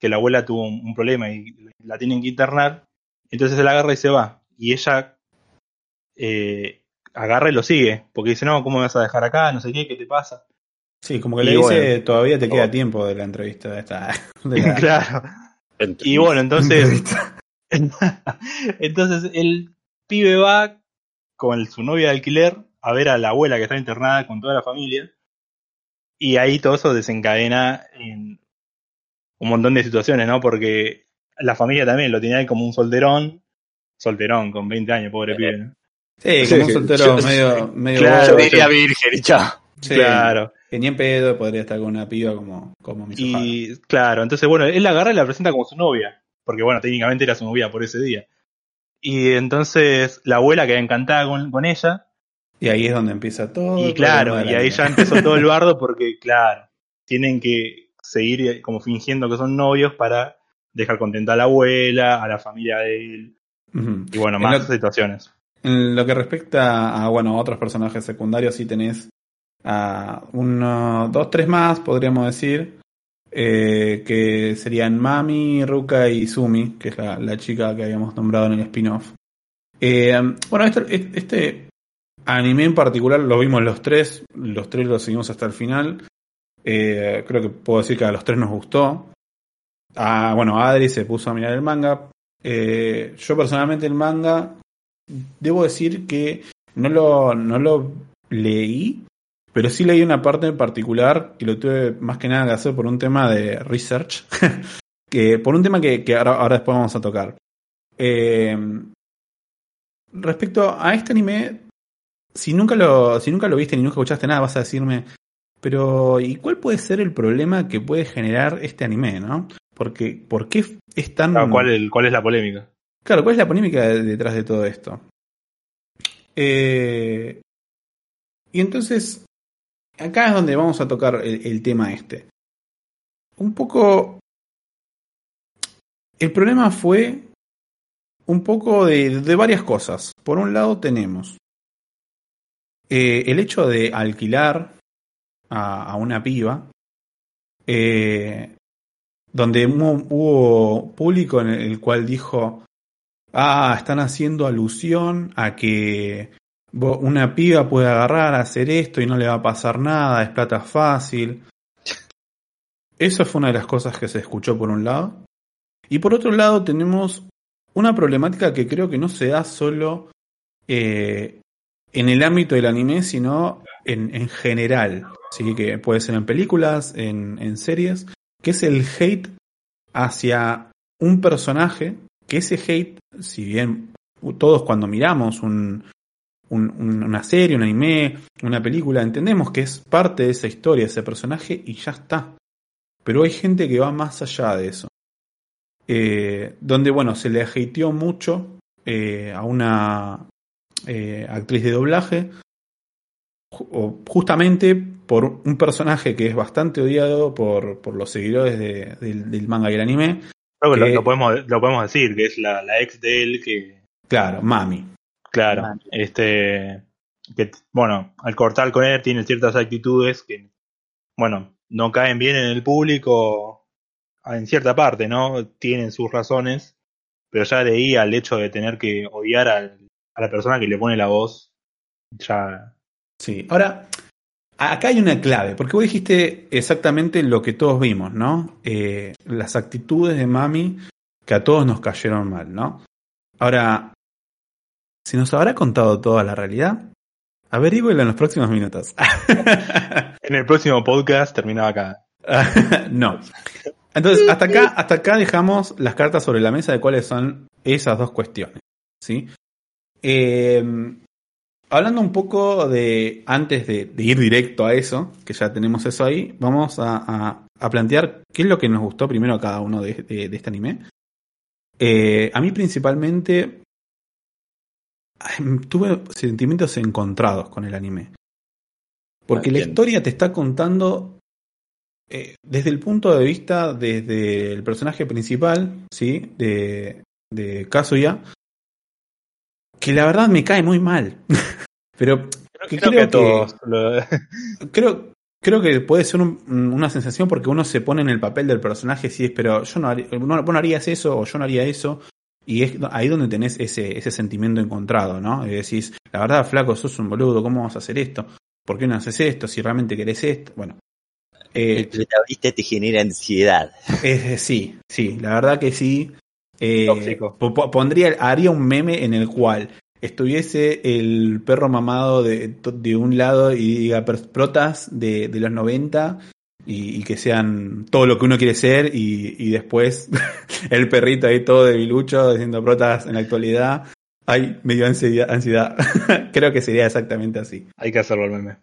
[0.00, 2.84] que la abuela tuvo un, un problema y la tienen que internar.
[3.30, 4.42] Entonces él agarra y se va.
[4.58, 5.16] Y ella
[6.16, 6.82] eh,
[7.14, 9.50] agarra y lo sigue, porque dice, no, ¿cómo me vas a dejar acá?
[9.52, 10.44] No sé qué, ¿qué te pasa?
[11.02, 12.04] Sí, como que Y le dice, bueno.
[12.04, 12.70] todavía te queda Oh.
[12.70, 14.12] tiempo de la entrevista de esta.
[14.44, 15.22] de la- claro.
[15.78, 17.38] Entre- Y bueno, entonces, entrevista.
[18.80, 19.74] entonces el
[20.06, 20.80] pibe va
[21.36, 24.54] con su novia de alquiler a ver a la abuela que está internada con toda
[24.54, 25.10] la familia.
[26.18, 28.38] Y ahí todo eso desencadena en
[29.38, 30.40] un montón de situaciones, ¿no?
[30.40, 31.06] Porque
[31.38, 33.42] la familia también lo tenía ahí como un solterón,
[33.98, 35.58] solterón con 20 años, pobre Eh, pibe.
[35.58, 35.74] ¿no?
[36.18, 36.72] Sí, Sí, como un sí.
[36.74, 39.52] soltero Yo- medio, medio Claro, Yo diría virgen y chao.
[39.80, 40.52] sí, Claro.
[40.70, 43.44] Que ni en pedo podría estar con una piba como, como Mizuhara.
[43.44, 46.80] Y claro, entonces bueno, él la agarra y la presenta como su novia, porque bueno,
[46.80, 48.26] técnicamente era su novia por ese día.
[49.00, 52.06] Y entonces la abuela queda encantada con, con ella,
[52.60, 53.78] Y ahí es donde empieza todo.
[53.86, 56.68] y claro, y ahí ya empezó todo el bardo porque claro,
[57.04, 60.36] tienen que seguir eh, como fingiendo que son novios para
[60.72, 63.36] dejar contenta a la abuela, a la familia de él,
[64.12, 65.30] y bueno, En más lo- situaciones.
[65.62, 69.08] En lo que respecta a bueno a otros personajes secundarios, sí tenés
[69.64, 72.78] a uno, dos, tres más, podríamos decir,
[73.36, 78.46] eh, que serían Mami, Ruka y Sumi, que es la, la chica que habíamos nombrado
[78.46, 79.12] en el spin-off.
[79.80, 80.16] Eh,
[80.48, 81.68] bueno, este,
[82.24, 86.06] anime en particular lo vimos los tres, los tres lo seguimos hasta el final.
[86.62, 89.10] Eh, creo que puedo decir que a los tres nos gustó.
[89.96, 92.08] Ah, bueno, Adri se puso a mirar el manga.
[92.40, 94.54] Yo personalmente el manga,
[95.40, 96.44] debo decir que
[96.76, 97.90] no lo, no lo
[98.30, 99.04] leí,
[99.54, 102.74] pero sí leí una parte en particular y lo tuve más que nada que hacer
[102.74, 104.26] por un tema de research,
[105.08, 107.36] que por un tema que, que ahora, ahora, después vamos a tocar.
[107.96, 108.58] Eh,
[110.12, 111.60] respecto a este anime,
[112.34, 115.04] si nunca lo, si nunca lo viste ni nunca escuchaste nada, vas a decirme,
[115.60, 119.46] pero ¿y cuál puede ser el problema que puede generar este anime, no?
[119.72, 120.64] Porque, ¿por qué
[120.96, 121.32] es tan...
[121.48, 122.68] ¿cuál, ¿Cuál es la polémica?
[123.04, 125.00] Claro, ¿cuál es la polémica detrás de todo esto?
[126.34, 127.40] Eh,
[128.50, 129.24] y entonces,
[129.98, 132.28] acá es donde vamos a tocar el, tema este.
[133.36, 134.18] Un poco...
[136.18, 137.22] El problema fue
[138.26, 140.12] un poco de, varias cosas.
[140.22, 141.36] Por un lado tenemos
[142.88, 144.74] eh, el hecho de alquilar
[145.50, 146.70] a, una piba,
[147.66, 148.56] eh,
[149.32, 152.64] donde hubo, público en el cual dijo,
[153.32, 156.30] ah, están haciendo alusión a que
[156.74, 160.60] una piba puede agarrar, hacer esto y no le va a pasar nada, es plata
[160.60, 161.44] fácil.
[162.98, 165.24] Eso fue una de las cosas que se escuchó por un lado.
[165.88, 167.24] Y por otro lado tenemos
[167.74, 170.10] una problemática que creo que no se da solo
[170.66, 171.40] eh,
[171.92, 175.06] en el ámbito del anime, sino en, en general.
[175.30, 175.54] ¿sí?
[175.54, 178.06] Que puede ser en películas, en, en, series,
[178.42, 179.28] que es el hate
[179.92, 183.92] hacia un personaje, que ese hate, si bien
[184.38, 185.84] todos cuando miramos un,
[186.50, 191.02] un, una serie, un anime, una película, entendemos que es parte de esa historia, ese
[191.02, 192.34] personaje, y ya está.
[193.02, 194.88] Pero hay gente que va más allá de eso
[195.86, 200.26] eh, donde bueno, se le hateó mucho eh, a una
[200.86, 202.30] eh, actriz de doblaje,
[204.08, 209.48] justamente por un personaje que es bastante odiado por, por los seguidores de, de, del
[209.48, 210.22] manga y el anime.
[210.58, 213.22] Creo que, que lo, lo, podemos, lo podemos decir, que es la, la, ex de
[213.22, 213.82] él que...
[214.08, 214.86] Claro, Mami.
[215.34, 216.84] Claro, este...
[217.36, 220.50] Que, bueno, al cortar con él tiene ciertas actitudes que,
[221.16, 223.66] bueno, no caen bien en el público
[224.26, 225.46] en cierta parte, ¿no?
[225.46, 226.76] Tienen sus razones,
[227.30, 229.56] pero ya de ahí al hecho de tener que odiar a,
[230.14, 231.52] a la persona que le pone la voz,
[232.10, 232.74] ya...
[233.18, 233.88] Sí, ahora,
[234.58, 238.60] acá hay una clave, porque vos dijiste exactamente lo que todos vimos, ¿no?
[238.64, 240.78] Eh, las actitudes de Mami
[241.24, 242.84] que a todos nos cayeron mal, ¿no?
[243.38, 243.93] Ahora,
[245.06, 246.90] si nos habrá contado toda la realidad,
[247.50, 248.94] averígüelo en los próximos minutos.
[250.22, 252.04] en el próximo podcast terminaba acá.
[252.90, 253.20] no.
[253.94, 257.98] Entonces, hasta acá, hasta acá dejamos las cartas sobre la mesa de cuáles son esas
[257.98, 258.58] dos cuestiones.
[259.00, 259.28] ¿sí?
[260.02, 260.64] Eh,
[261.70, 266.04] hablando un poco de, antes de, de, ir directo a eso, que ya tenemos eso
[266.04, 269.60] ahí, vamos a, a, a plantear qué es lo que nos gustó primero a cada
[269.60, 270.80] uno de, de, de este anime.
[271.78, 273.63] Eh, a mí principalmente
[275.68, 278.12] tuve sentimientos encontrados con el anime.
[279.26, 281.18] Porque la historia te está contando
[282.10, 286.32] eh, desde el punto de vista desde el personaje principal, ¿sí?
[286.36, 288.22] De, de Kazuya,
[289.80, 291.18] que la verdad me cae muy mal.
[291.98, 292.28] Pero
[292.68, 293.92] que creo, creo, que, todos lo...
[294.72, 298.46] creo, creo que puede ser un, una sensación porque uno se pone en el papel
[298.46, 301.64] del personaje, sí, pero yo no, haría, no, no harías eso o yo no haría
[301.64, 302.00] eso.
[302.46, 305.46] Y es ahí donde tenés ese, ese sentimiento encontrado, ¿no?
[305.46, 308.26] Y decís, la verdad, flaco, sos un boludo, ¿cómo vas a hacer esto?
[308.64, 309.48] ¿Por qué no haces esto?
[309.48, 310.52] Si realmente querés esto.
[310.56, 310.78] Bueno,
[311.54, 313.72] eh, el protagonista te genera ansiedad.
[314.02, 316.10] Eh, sí, sí, la verdad que sí.
[316.60, 317.18] Eh,
[317.72, 323.52] pondría, haría un meme en el cual estuviese el perro mamado de, de un lado
[323.52, 326.20] y diga protas de, de los 90
[326.66, 330.08] y, y, que sean todo lo que uno quiere ser y, y después
[330.70, 333.84] el perrito ahí todo debilucho diciendo protas en la actualidad.
[334.26, 335.30] Ay, me dio ansiedad.
[335.30, 335.76] ansiedad.
[336.32, 337.66] Creo que sería exactamente así.
[337.76, 338.56] Hay que hacerlo el meme.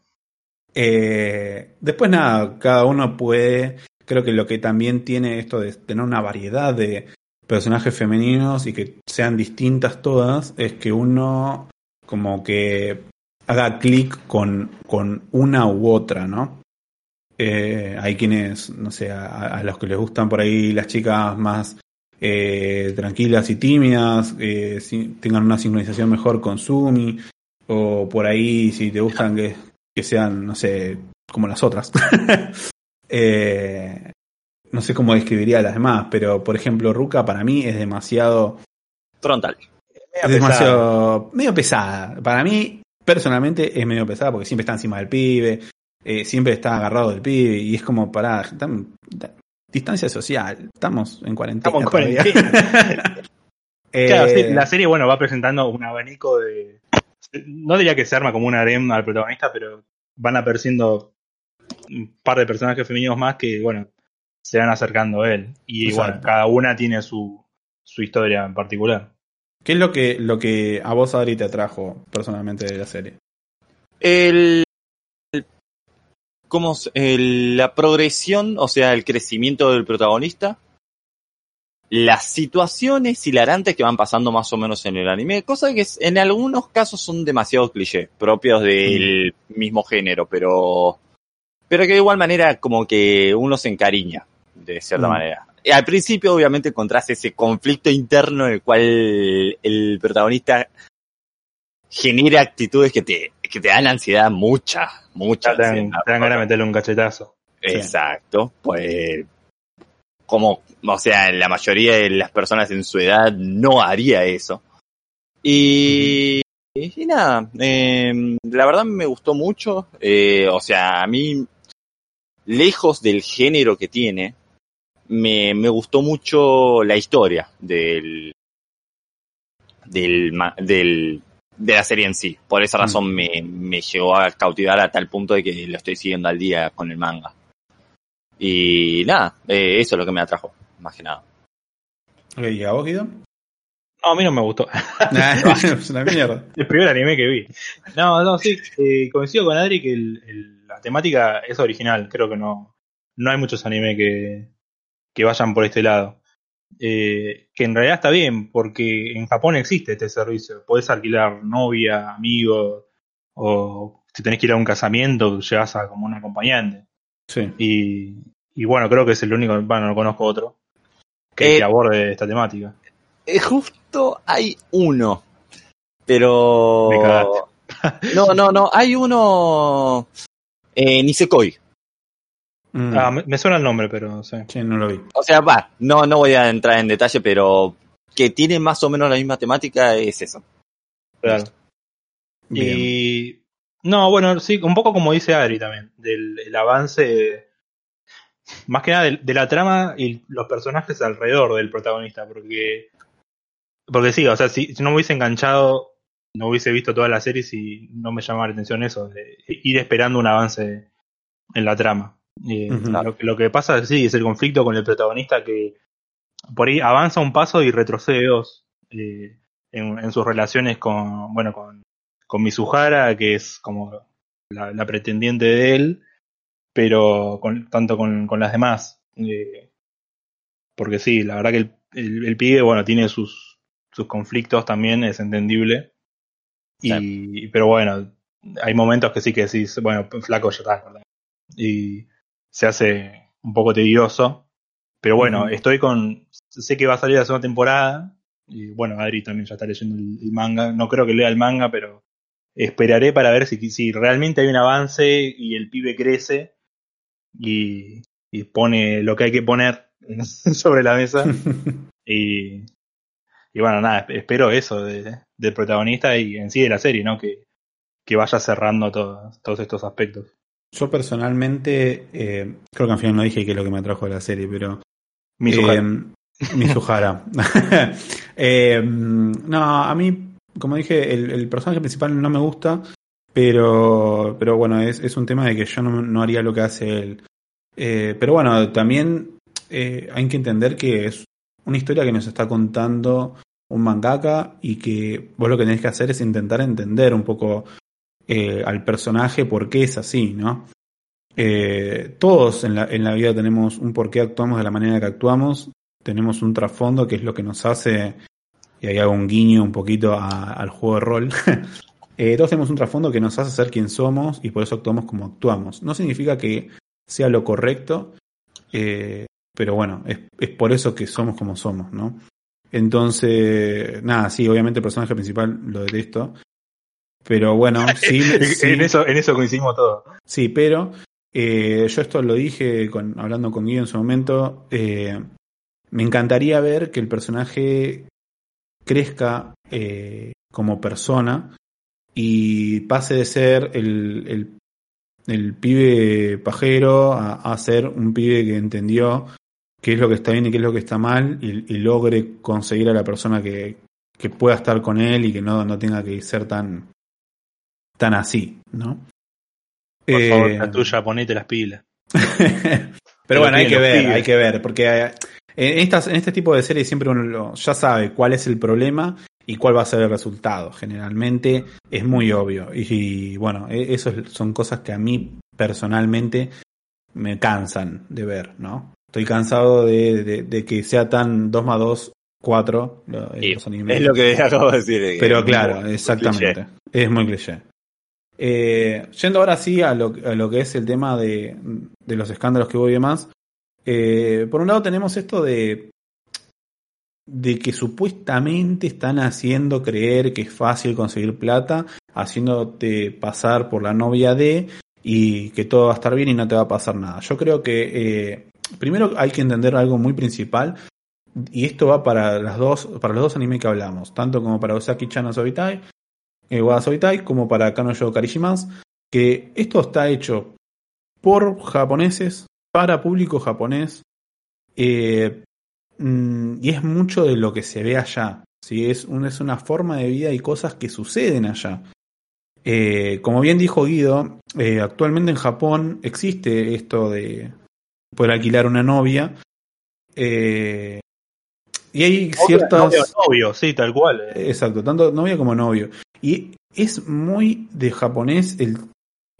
[0.73, 6.03] Eh, después nada, cada uno puede, creo que lo que también tiene esto de tener
[6.03, 7.07] una variedad de
[7.45, 11.67] personajes femeninos y que sean distintas todas, es que uno
[12.05, 13.01] como que
[13.47, 16.60] haga clic con, con una u otra, ¿no?
[17.43, 21.35] Eh, hay quienes, no sé, a, a, los que les gustan por ahí las chicas
[21.37, 21.77] más
[22.19, 27.17] eh, tranquilas y tímidas, eh, si, tengan una sincronización mejor con Sumi,
[27.67, 29.55] o por ahí si te gustan que
[29.93, 30.97] que sean, no sé,
[31.31, 31.91] como las otras.
[33.09, 34.11] eh,
[34.71, 38.59] no sé cómo describiría a las demás, pero por ejemplo, Ruka para mí es demasiado.
[39.19, 39.57] Frontal.
[40.13, 41.29] Es demasiado.
[41.33, 42.15] medio pesada.
[42.21, 45.59] Para mí, personalmente, es medio pesada porque siempre está encima del pibe,
[46.03, 48.43] eh, siempre está agarrado del pibe y es como para.
[49.71, 50.69] distancia social.
[50.73, 51.69] Estamos en cuarentena.
[51.69, 52.51] Estamos en cuarentena.
[53.91, 56.81] claro, sí, la serie, bueno, va presentando un abanico de.
[57.45, 59.83] No diría que se arma como un harem al protagonista, pero
[60.15, 61.13] van apareciendo
[61.89, 63.87] un par de personajes femeninos más que, bueno,
[64.43, 65.53] se van acercando a él.
[65.65, 67.45] Y igual, cada una tiene su,
[67.83, 69.13] su historia en particular.
[69.63, 73.17] ¿Qué es lo que, lo que a vos, Adri, te atrajo personalmente de la serie?
[73.99, 74.63] El.
[76.51, 76.75] ¿Cómo?
[76.93, 80.59] El, la progresión, o sea, el crecimiento del protagonista.
[81.89, 86.17] Las situaciones hilarantes que van pasando más o menos en el anime, cosas que en
[86.17, 89.59] algunos casos son demasiado cliché, propios del mm.
[89.59, 90.99] mismo género, pero.
[91.69, 95.09] Pero que de igual manera como que uno se encariña de cierta mm.
[95.09, 95.47] manera.
[95.71, 100.67] Al principio, obviamente, encontrás ese conflicto interno en el cual el protagonista
[101.89, 105.55] genera actitudes que te, que te dan ansiedad, mucha, mucha.
[105.55, 107.35] Te dan, ganas de meterle un cachetazo.
[107.61, 109.25] Exacto, pues
[110.25, 114.63] como, o sea, la mayoría de las personas en su edad no haría eso.
[115.43, 116.41] Y,
[116.73, 121.45] y nada, eh, la verdad me gustó mucho, eh, o sea, a mí,
[122.45, 124.33] lejos del género que tiene,
[125.09, 128.31] me, me gustó mucho la historia del,
[129.85, 131.21] del, del,
[131.57, 132.37] de la serie en sí.
[132.47, 132.81] Por esa mm.
[132.81, 136.39] razón me, me llegó a cautivar a tal punto de que lo estoy siguiendo al
[136.39, 137.33] día con el manga.
[138.39, 141.23] Y nada, eh, eso es lo que me atrajo, más que nada.
[142.37, 143.03] ¿Y a vos, Guido?
[143.03, 144.67] No, a mí no me gustó.
[145.63, 146.43] es una mierda.
[146.55, 147.47] El primer anime que vi.
[147.95, 152.09] No, no, sí, eh, coincido con Adri que el, la temática es original.
[152.09, 152.75] Creo que no,
[153.17, 154.47] no hay muchos animes que,
[155.13, 156.20] que vayan por este lado.
[156.79, 160.63] Eh, que en realidad está bien, porque en Japón existe este servicio.
[160.65, 162.87] Podés alquilar novia, amigo,
[163.33, 166.85] o si tenés que ir a un casamiento, llevas a como un acompañante.
[167.27, 167.51] Sí.
[167.57, 168.15] Y,
[168.55, 170.57] y bueno, creo que es el único, bueno, no conozco otro,
[171.35, 172.73] que, eh, aborde esta temática.
[173.25, 175.23] Eh, justo hay uno,
[176.05, 176.89] pero...
[178.15, 180.07] no, no, no, hay uno...
[180.75, 181.55] Eh, Nisekoi.
[182.73, 182.97] Mm.
[182.97, 184.37] Ah, me, suena el nombre, pero sí.
[184.63, 185.01] no lo vi.
[185.13, 187.75] O sea, va, no, no voy a entrar en detalle, pero
[188.15, 190.43] que tiene más o menos la misma temática es eso.
[191.19, 191.43] Claro.
[192.49, 193.39] Y.
[193.83, 197.47] No, bueno, sí, un poco como dice Adri también, del avance,
[198.67, 202.89] más que nada de, la trama y los personajes alrededor del protagonista, porque.
[203.85, 205.95] Porque sí, o sea, si, no me hubiese enganchado,
[206.35, 209.77] no hubiese visto toda la serie si no me llamaba la atención eso, de ir
[209.77, 210.91] esperando un avance
[211.53, 215.75] en la trama lo, que pasa sí, es el conflicto con el protagonista que
[216.55, 219.37] por ahí avanza un paso y retrocede dos eh,
[219.71, 221.83] en, sus relaciones con, bueno, con,
[222.27, 223.91] con Mizuhara, que es como
[224.49, 226.03] la, pretendiente de él,
[226.73, 229.01] pero con, tanto con, con las demás.
[229.15, 229.69] Eh,
[230.75, 233.59] porque sí, la verdad que el, el, pibe, bueno, tiene sus,
[233.91, 235.93] sus conflictos también, es entendible.
[236.81, 238.11] Y, pero bueno,
[238.63, 240.83] hay momentos que sí que decís, bueno, flaco ya está.
[241.55, 242.07] Y,
[242.51, 244.47] se hace un poco tedioso.
[245.01, 246.27] Pero bueno, estoy con.
[246.29, 248.15] Sé que va a salir la segunda temporada.
[248.47, 250.71] Y bueno, Adri también ya está leyendo el, manga.
[250.73, 252.03] No creo que lea el manga, pero
[252.53, 256.53] esperaré para ver si, si realmente hay un avance y el pibe crece
[257.33, 259.89] y, y pone lo que hay que poner
[260.25, 261.25] sobre la mesa.
[262.05, 262.65] y,
[263.53, 267.17] y bueno, nada, espero eso de, del protagonista y en sí de la serie, ¿no?
[267.17, 267.45] Que,
[268.05, 270.40] que vaya cerrando todos estos aspectos.
[270.73, 274.05] Yo personalmente, eh, creo que al final no dije qué es lo que me atrajo
[274.05, 274.81] de la serie, pero.
[275.39, 277.25] Mizuhara.
[277.35, 277.95] Eh,
[278.37, 282.81] eh, no, a mí, como dije, el, personaje principal no me gusta,
[283.33, 286.61] pero, pero bueno, es, es un tema de que yo no, no haría lo que
[286.61, 287.21] hace él.
[287.75, 289.37] Eh, pero bueno, también
[289.69, 291.25] eh, hay que entender que es
[291.65, 293.35] una historia que nos está contando
[293.69, 297.63] un mangaka y que vos lo que tenés que hacer es intentar entender un poco
[298.27, 300.67] eh, al personaje por qué es así, ¿no?
[301.35, 304.99] Eh, todos en la, en la vida tenemos un por qué actuamos de la manera
[304.99, 305.71] que actuamos,
[306.03, 308.15] tenemos un trasfondo que es lo que nos hace,
[308.79, 311.29] y ahí hago un guiño un poquito al juego de rol,
[312.17, 315.05] eh, todos tenemos un trasfondo que nos hace ser quien somos y por eso actuamos
[315.05, 315.83] como actuamos.
[315.83, 316.69] No significa que
[317.07, 318.13] sea lo correcto,
[318.71, 322.19] pero bueno, es, es por eso que somos como somos, ¿no?
[322.71, 326.33] Entonces, nada, sí, obviamente el personaje principal lo detesto,
[327.23, 328.67] Pero bueno, sí, sí.
[328.67, 330.03] en, eso, en eso coincidimos todos.
[330.25, 330.91] Sí, pero
[331.33, 334.67] eh, yo esto lo dije con, hablando con Guido en su momento.
[334.71, 335.19] eh,
[335.91, 338.05] me encantaría ver que el personaje
[338.85, 341.55] crezca eh, como persona
[342.13, 344.57] y pase de ser el, el,
[345.27, 349.27] el pibe pajero a, a ser un pibe que entendió
[349.81, 351.77] qué es lo que está bien y qué es lo que está mal y, y
[351.79, 353.77] logre conseguir a la persona que,
[354.17, 356.87] que pueda estar con él y que no, no tenga que ser tan,
[358.01, 358.99] tan así, ¿no?
[360.07, 361.83] Por favor, Eh, la tuya, ponete las pilas.
[363.27, 364.15] Pero bueno, hay que ver, pibes.
[364.15, 365.11] hay que ver, porque eh,
[365.55, 368.57] en, estas, en este tipo de series siempre uno lo- ya sabe cuál es el
[368.57, 370.71] problema y cuál va a ser el resultado.
[370.71, 372.73] Generalmente es muy obvio.
[372.73, 376.49] Y, y, bueno, e- eso es- son cosas que a mí personalmente
[377.13, 378.93] me cansan de ver, ¿no?
[379.07, 383.67] Estoy cansado de, de- de que sea tan 2 más 2, 4 lo- Y los
[383.67, 383.97] animes.
[383.97, 385.17] Es lo que acabo de decir.
[385.19, 386.53] Pero claro, exactamente.
[386.53, 386.67] cliché.
[386.91, 387.61] Es muy cliché.
[388.43, 390.11] Eh, yendo ahora sí a lo,
[390.49, 391.55] que es el tema de,
[392.07, 393.29] los escándalos que hubo y demás.
[393.85, 395.91] eh, por un lado tenemos esto de,
[397.27, 401.85] de que supuestamente están haciendo creer que es fácil conseguir plata,
[402.15, 404.67] haciéndote pasar por la novia de
[405.03, 407.19] y que todo va a estar bien y no te va a pasar nada.
[407.19, 408.47] Yo creo que eh,
[408.79, 410.73] primero hay que entender algo muy principal
[411.51, 414.73] y esto va para las dos para los dos animes que hablamos, tanto como para
[414.73, 415.79] Osaki-chan no Sobitai,
[416.51, 418.67] eh, Wada como para Kanojo Karishimas,
[419.11, 420.53] que esto está hecho
[421.21, 424.01] por japoneses, para público japonés,
[424.75, 425.43] eh,
[425.97, 428.43] mm, y es mucho de lo que se ve allá.
[428.63, 428.89] ¿sí?
[428.89, 431.81] Es, un- es una forma de vida y cosas que suceden allá.
[432.63, 437.51] Eh, como bien dijo Guido, eh, actualmente en Japón existe esto de
[438.15, 439.33] poder alquilar una novia.
[440.15, 440.99] eh,
[441.93, 442.79] y hay ciertas.
[442.79, 444.21] Novio, novio, sí, tal cual.
[444.35, 445.89] Exacto, tanto novia como novio.
[446.21, 448.77] Y es muy de japonés el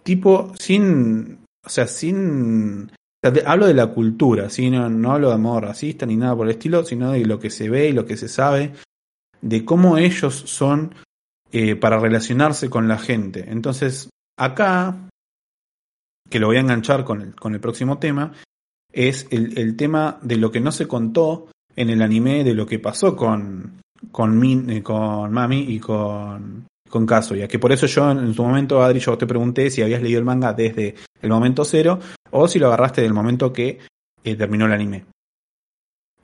[0.02, 2.90] tipo sin, o sea, sin,
[3.24, 4.68] o sea, hablo de la cultura, ¿sí?
[4.70, 7.50] no, no hablo de amor racista ni nada por el estilo, sino de lo que
[7.50, 8.72] se ve y lo que se sabe,
[9.40, 10.94] de cómo ellos son
[11.52, 13.44] eh, para relacionarse con la gente.
[13.48, 15.08] Entonces, acá,
[16.28, 18.32] que lo voy a enganchar con el, con el próximo tema,
[18.92, 22.66] es el, el tema de lo que no se contó en el anime de lo
[22.66, 23.80] que pasó con,
[24.10, 27.48] con, Min- eh, con Mami y con, con Kazuya.
[27.48, 30.26] Que por eso yo en, su momento, Adri, yo te pregunté si habías leído el
[30.26, 31.98] manga desde el momento cero
[32.30, 33.78] o si lo agarraste del momento que
[34.22, 35.06] eh, terminó el anime.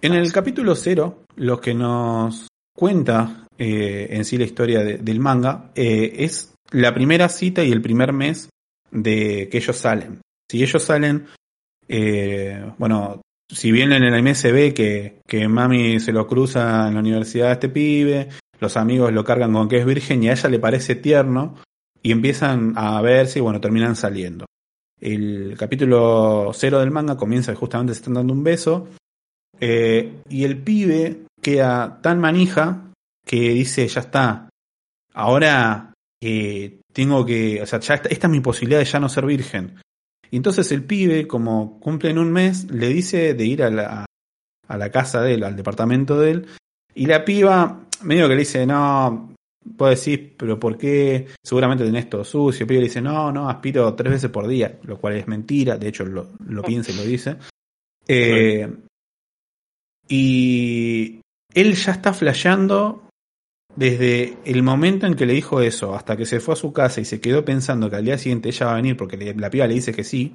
[0.03, 5.21] En el capítulo cero, lo que nos cuenta eh, en sí la historia de- del
[5.21, 8.51] manga eh, es la primera cita y el primer mes
[8.91, 10.21] de que ellos salen.
[10.51, 11.27] Si ellos salen,
[12.77, 16.95] bueno, si bien en el anime se ve que, que Mami se lo cruza en
[16.95, 18.29] la universidad a este pibe,
[18.61, 21.57] los amigos lo cargan con que es virgen y a ella le parece tierno
[22.03, 24.47] y empiezan a verse y bueno, terminan saliendo.
[25.01, 28.89] El capítulo cero del manga comienza justamente se están dando un beso
[29.61, 32.93] eh, y el pibe queda tan manija
[33.25, 34.49] que dice, ya está,
[35.13, 39.09] ahora eh, tengo que, o sea, ya esta, esta es mi posibilidad de ya no
[39.09, 39.77] ser virgen.
[40.31, 44.07] Y entonces el pibe, como cumple en un mes, le dice de ir a la,
[44.67, 46.47] a la casa de él, al departamento de él,
[46.95, 49.35] y la piba medio que le dice, no,
[49.77, 51.27] puedo decir, pero ¿por qué?
[51.45, 52.67] Seguramente tenés todo sucio.
[52.67, 55.89] Pibe le dice, no, no, aspiro tres veces por día, lo cual es mentira, de
[55.89, 57.37] hecho lo, lo piensa y lo dice.
[58.07, 58.69] Eh,
[60.09, 61.21] y
[61.55, 63.09] él ya está flasheando
[63.77, 67.01] desde el momento en que le dijo eso hasta que se fue a su casa
[67.01, 69.51] y se quedó pensando que al día siguiente ella va a venir porque le- la
[69.51, 70.35] piba le dice que sí,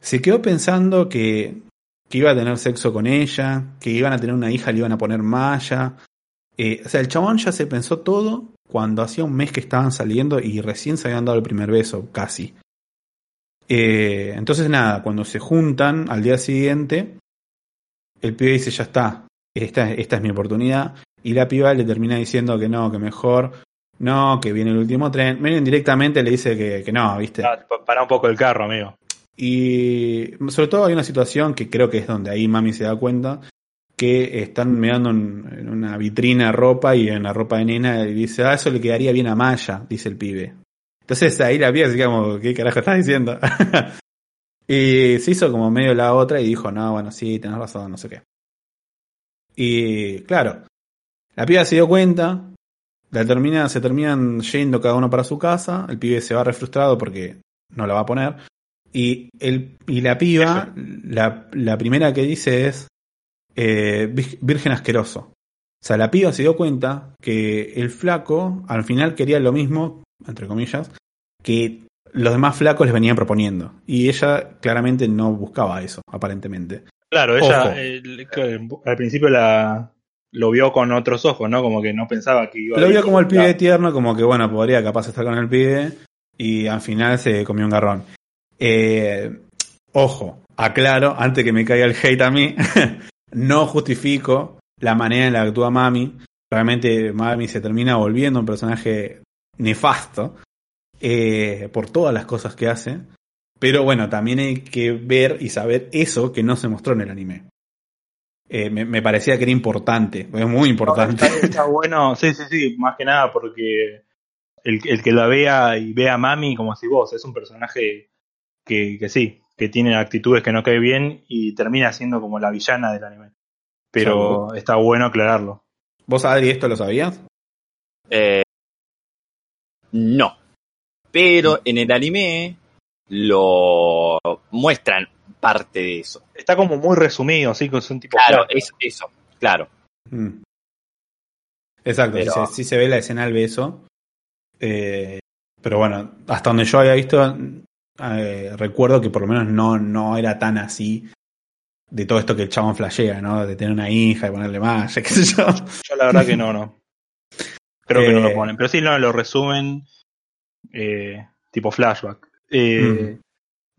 [0.00, 1.62] se quedó pensando que,
[2.08, 4.92] que iba a tener sexo con ella, que iban a tener una hija, le iban
[4.92, 5.96] a poner malla.
[6.62, 9.92] Eh, o sea, el chabón ya se pensó todo cuando hacía un mes que estaban
[9.92, 12.54] saliendo y recién se habían dado el primer beso, casi.
[13.68, 17.16] Eh, entonces nada, cuando se juntan al día siguiente,
[18.20, 20.94] el pibe dice, ya está, esta, esta es mi oportunidad.
[21.22, 23.52] Y la piba le termina diciendo que no, que mejor,
[23.98, 25.40] no, que viene el último tren.
[25.40, 27.42] Miren, directamente le dice que, que no, ¿viste?
[27.44, 28.94] Ah, pa- Para un poco el carro, amigo.
[29.36, 32.94] Y sobre todo hay una situación que creo que es donde ahí mami se da
[32.96, 33.40] cuenta,
[34.00, 38.14] que están mirando en, en una vitrina ropa y en la ropa de nena y
[38.14, 40.54] dice, ah, eso le quedaría bien a Maya, dice el pibe.
[41.02, 43.38] Entonces ahí la piba como, ¿qué carajo estás diciendo?
[44.66, 47.98] y se hizo como medio la otra y dijo, no, bueno, sí, tenés razón, no
[47.98, 48.22] sé qué.
[49.54, 50.62] Y claro,
[51.36, 52.48] la piba se dio cuenta,
[53.10, 56.54] la termina, se terminan yendo cada uno para su casa, el pibe se va re
[56.54, 57.42] frustrado porque
[57.76, 58.36] no la va a poner.
[58.94, 62.88] Y, el, y la piba, la, la primera que dice es
[63.56, 65.32] eh, vir- virgen asqueroso.
[65.82, 70.02] O sea, la piba se dio cuenta que el flaco al final quería lo mismo,
[70.26, 70.90] entre comillas,
[71.42, 71.80] que
[72.12, 73.72] los demás flacos les venían proponiendo.
[73.86, 76.84] Y ella claramente no buscaba eso, aparentemente.
[77.10, 78.02] Claro, ella eh,
[78.84, 79.90] al principio la
[80.32, 81.60] lo vio con otros ojos, ¿no?
[81.62, 84.22] Como que no pensaba que iba a Lo vio como el pibe tierno, como que
[84.22, 85.92] bueno, podría capaz estar con el pibe.
[86.38, 88.04] Y al final se comió un garrón.
[88.58, 89.30] Eh,
[89.92, 92.54] ojo, aclaro, antes que me caiga el hate a mí,
[93.32, 96.16] no justifico la manera en la que actúa Mami.
[96.50, 99.22] Realmente Mami se termina volviendo un personaje
[99.58, 100.36] nefasto
[101.00, 103.00] eh, por todas las cosas que hace.
[103.58, 107.10] Pero bueno, también hay que ver y saber eso que no se mostró en el
[107.10, 107.44] anime.
[108.48, 111.24] Eh, me, me parecía que era importante, es muy importante.
[111.24, 114.02] Está, está bueno, sí, sí, sí, más que nada porque
[114.64, 118.10] el, el que la vea y vea a Mami, como si vos, es un personaje
[118.64, 122.50] que, que sí, que tiene actitudes que no cae bien y termina siendo como la
[122.50, 123.32] villana del anime.
[123.90, 125.64] Pero está bueno aclararlo.
[126.06, 127.20] ¿Vos, Adri, esto lo sabías?
[128.08, 128.40] Eh,
[129.92, 130.34] no.
[131.12, 132.56] Pero en el anime
[133.10, 134.18] lo
[134.50, 135.06] muestran
[135.38, 136.22] parte de eso.
[136.34, 139.68] Está como muy resumido, sí, que son tipo Claro, es eso, claro.
[140.10, 140.40] Mm.
[141.84, 143.84] Exacto, Pero- sí, se, sí se ve la escena del beso.
[144.58, 145.18] Eh,
[145.60, 147.36] pero bueno, hasta donde yo había visto,
[147.98, 151.10] eh, recuerdo que por lo menos no, no era tan así
[151.90, 153.44] de todo esto que el chabón flashea, ¿no?
[153.46, 155.46] De tener una hija y ponerle más, qué sé yo.
[155.88, 156.76] Yo la verdad que no, no.
[157.86, 158.30] Creo que no Eh.
[158.30, 158.56] lo ponen.
[158.56, 159.84] Pero sí, no, lo resumen
[160.72, 162.28] eh, tipo flashback.
[162.50, 163.20] Eh, Mm.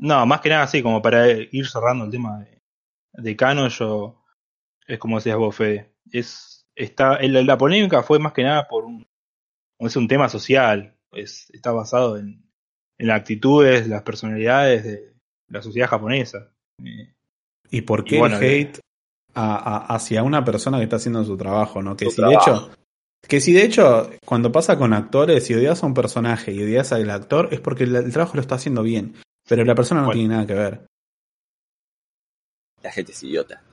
[0.04, 2.58] No, más que nada sí, como para ir cerrando el tema de,
[3.14, 4.24] de Cano, yo
[4.88, 5.94] es como decías vos, Fede.
[6.12, 9.06] Es, está, el- la polémica fue más que nada por un,
[9.80, 10.98] es un tema social.
[11.12, 12.44] Es, está basado en,
[13.02, 15.14] en las actitudes, las personalidades de
[15.50, 16.50] la sociedad japonesa.
[16.84, 17.12] Eh,
[17.72, 18.80] ¿Y por qué Y bueno, el hate
[19.34, 21.98] a- a- hacia una persona que está haciendo su trabajo, ¿no?
[21.98, 22.72] Que Su si de hecho,
[23.28, 26.92] que si de hecho, cuando pasa con actores, si odias a un personaje y odias
[26.92, 29.16] al actor, es porque el, el trabajo lo está haciendo bien.
[29.48, 30.20] Pero la persona no Bueno.
[30.20, 30.86] tiene nada que ver.
[32.84, 33.64] La gente es idiota.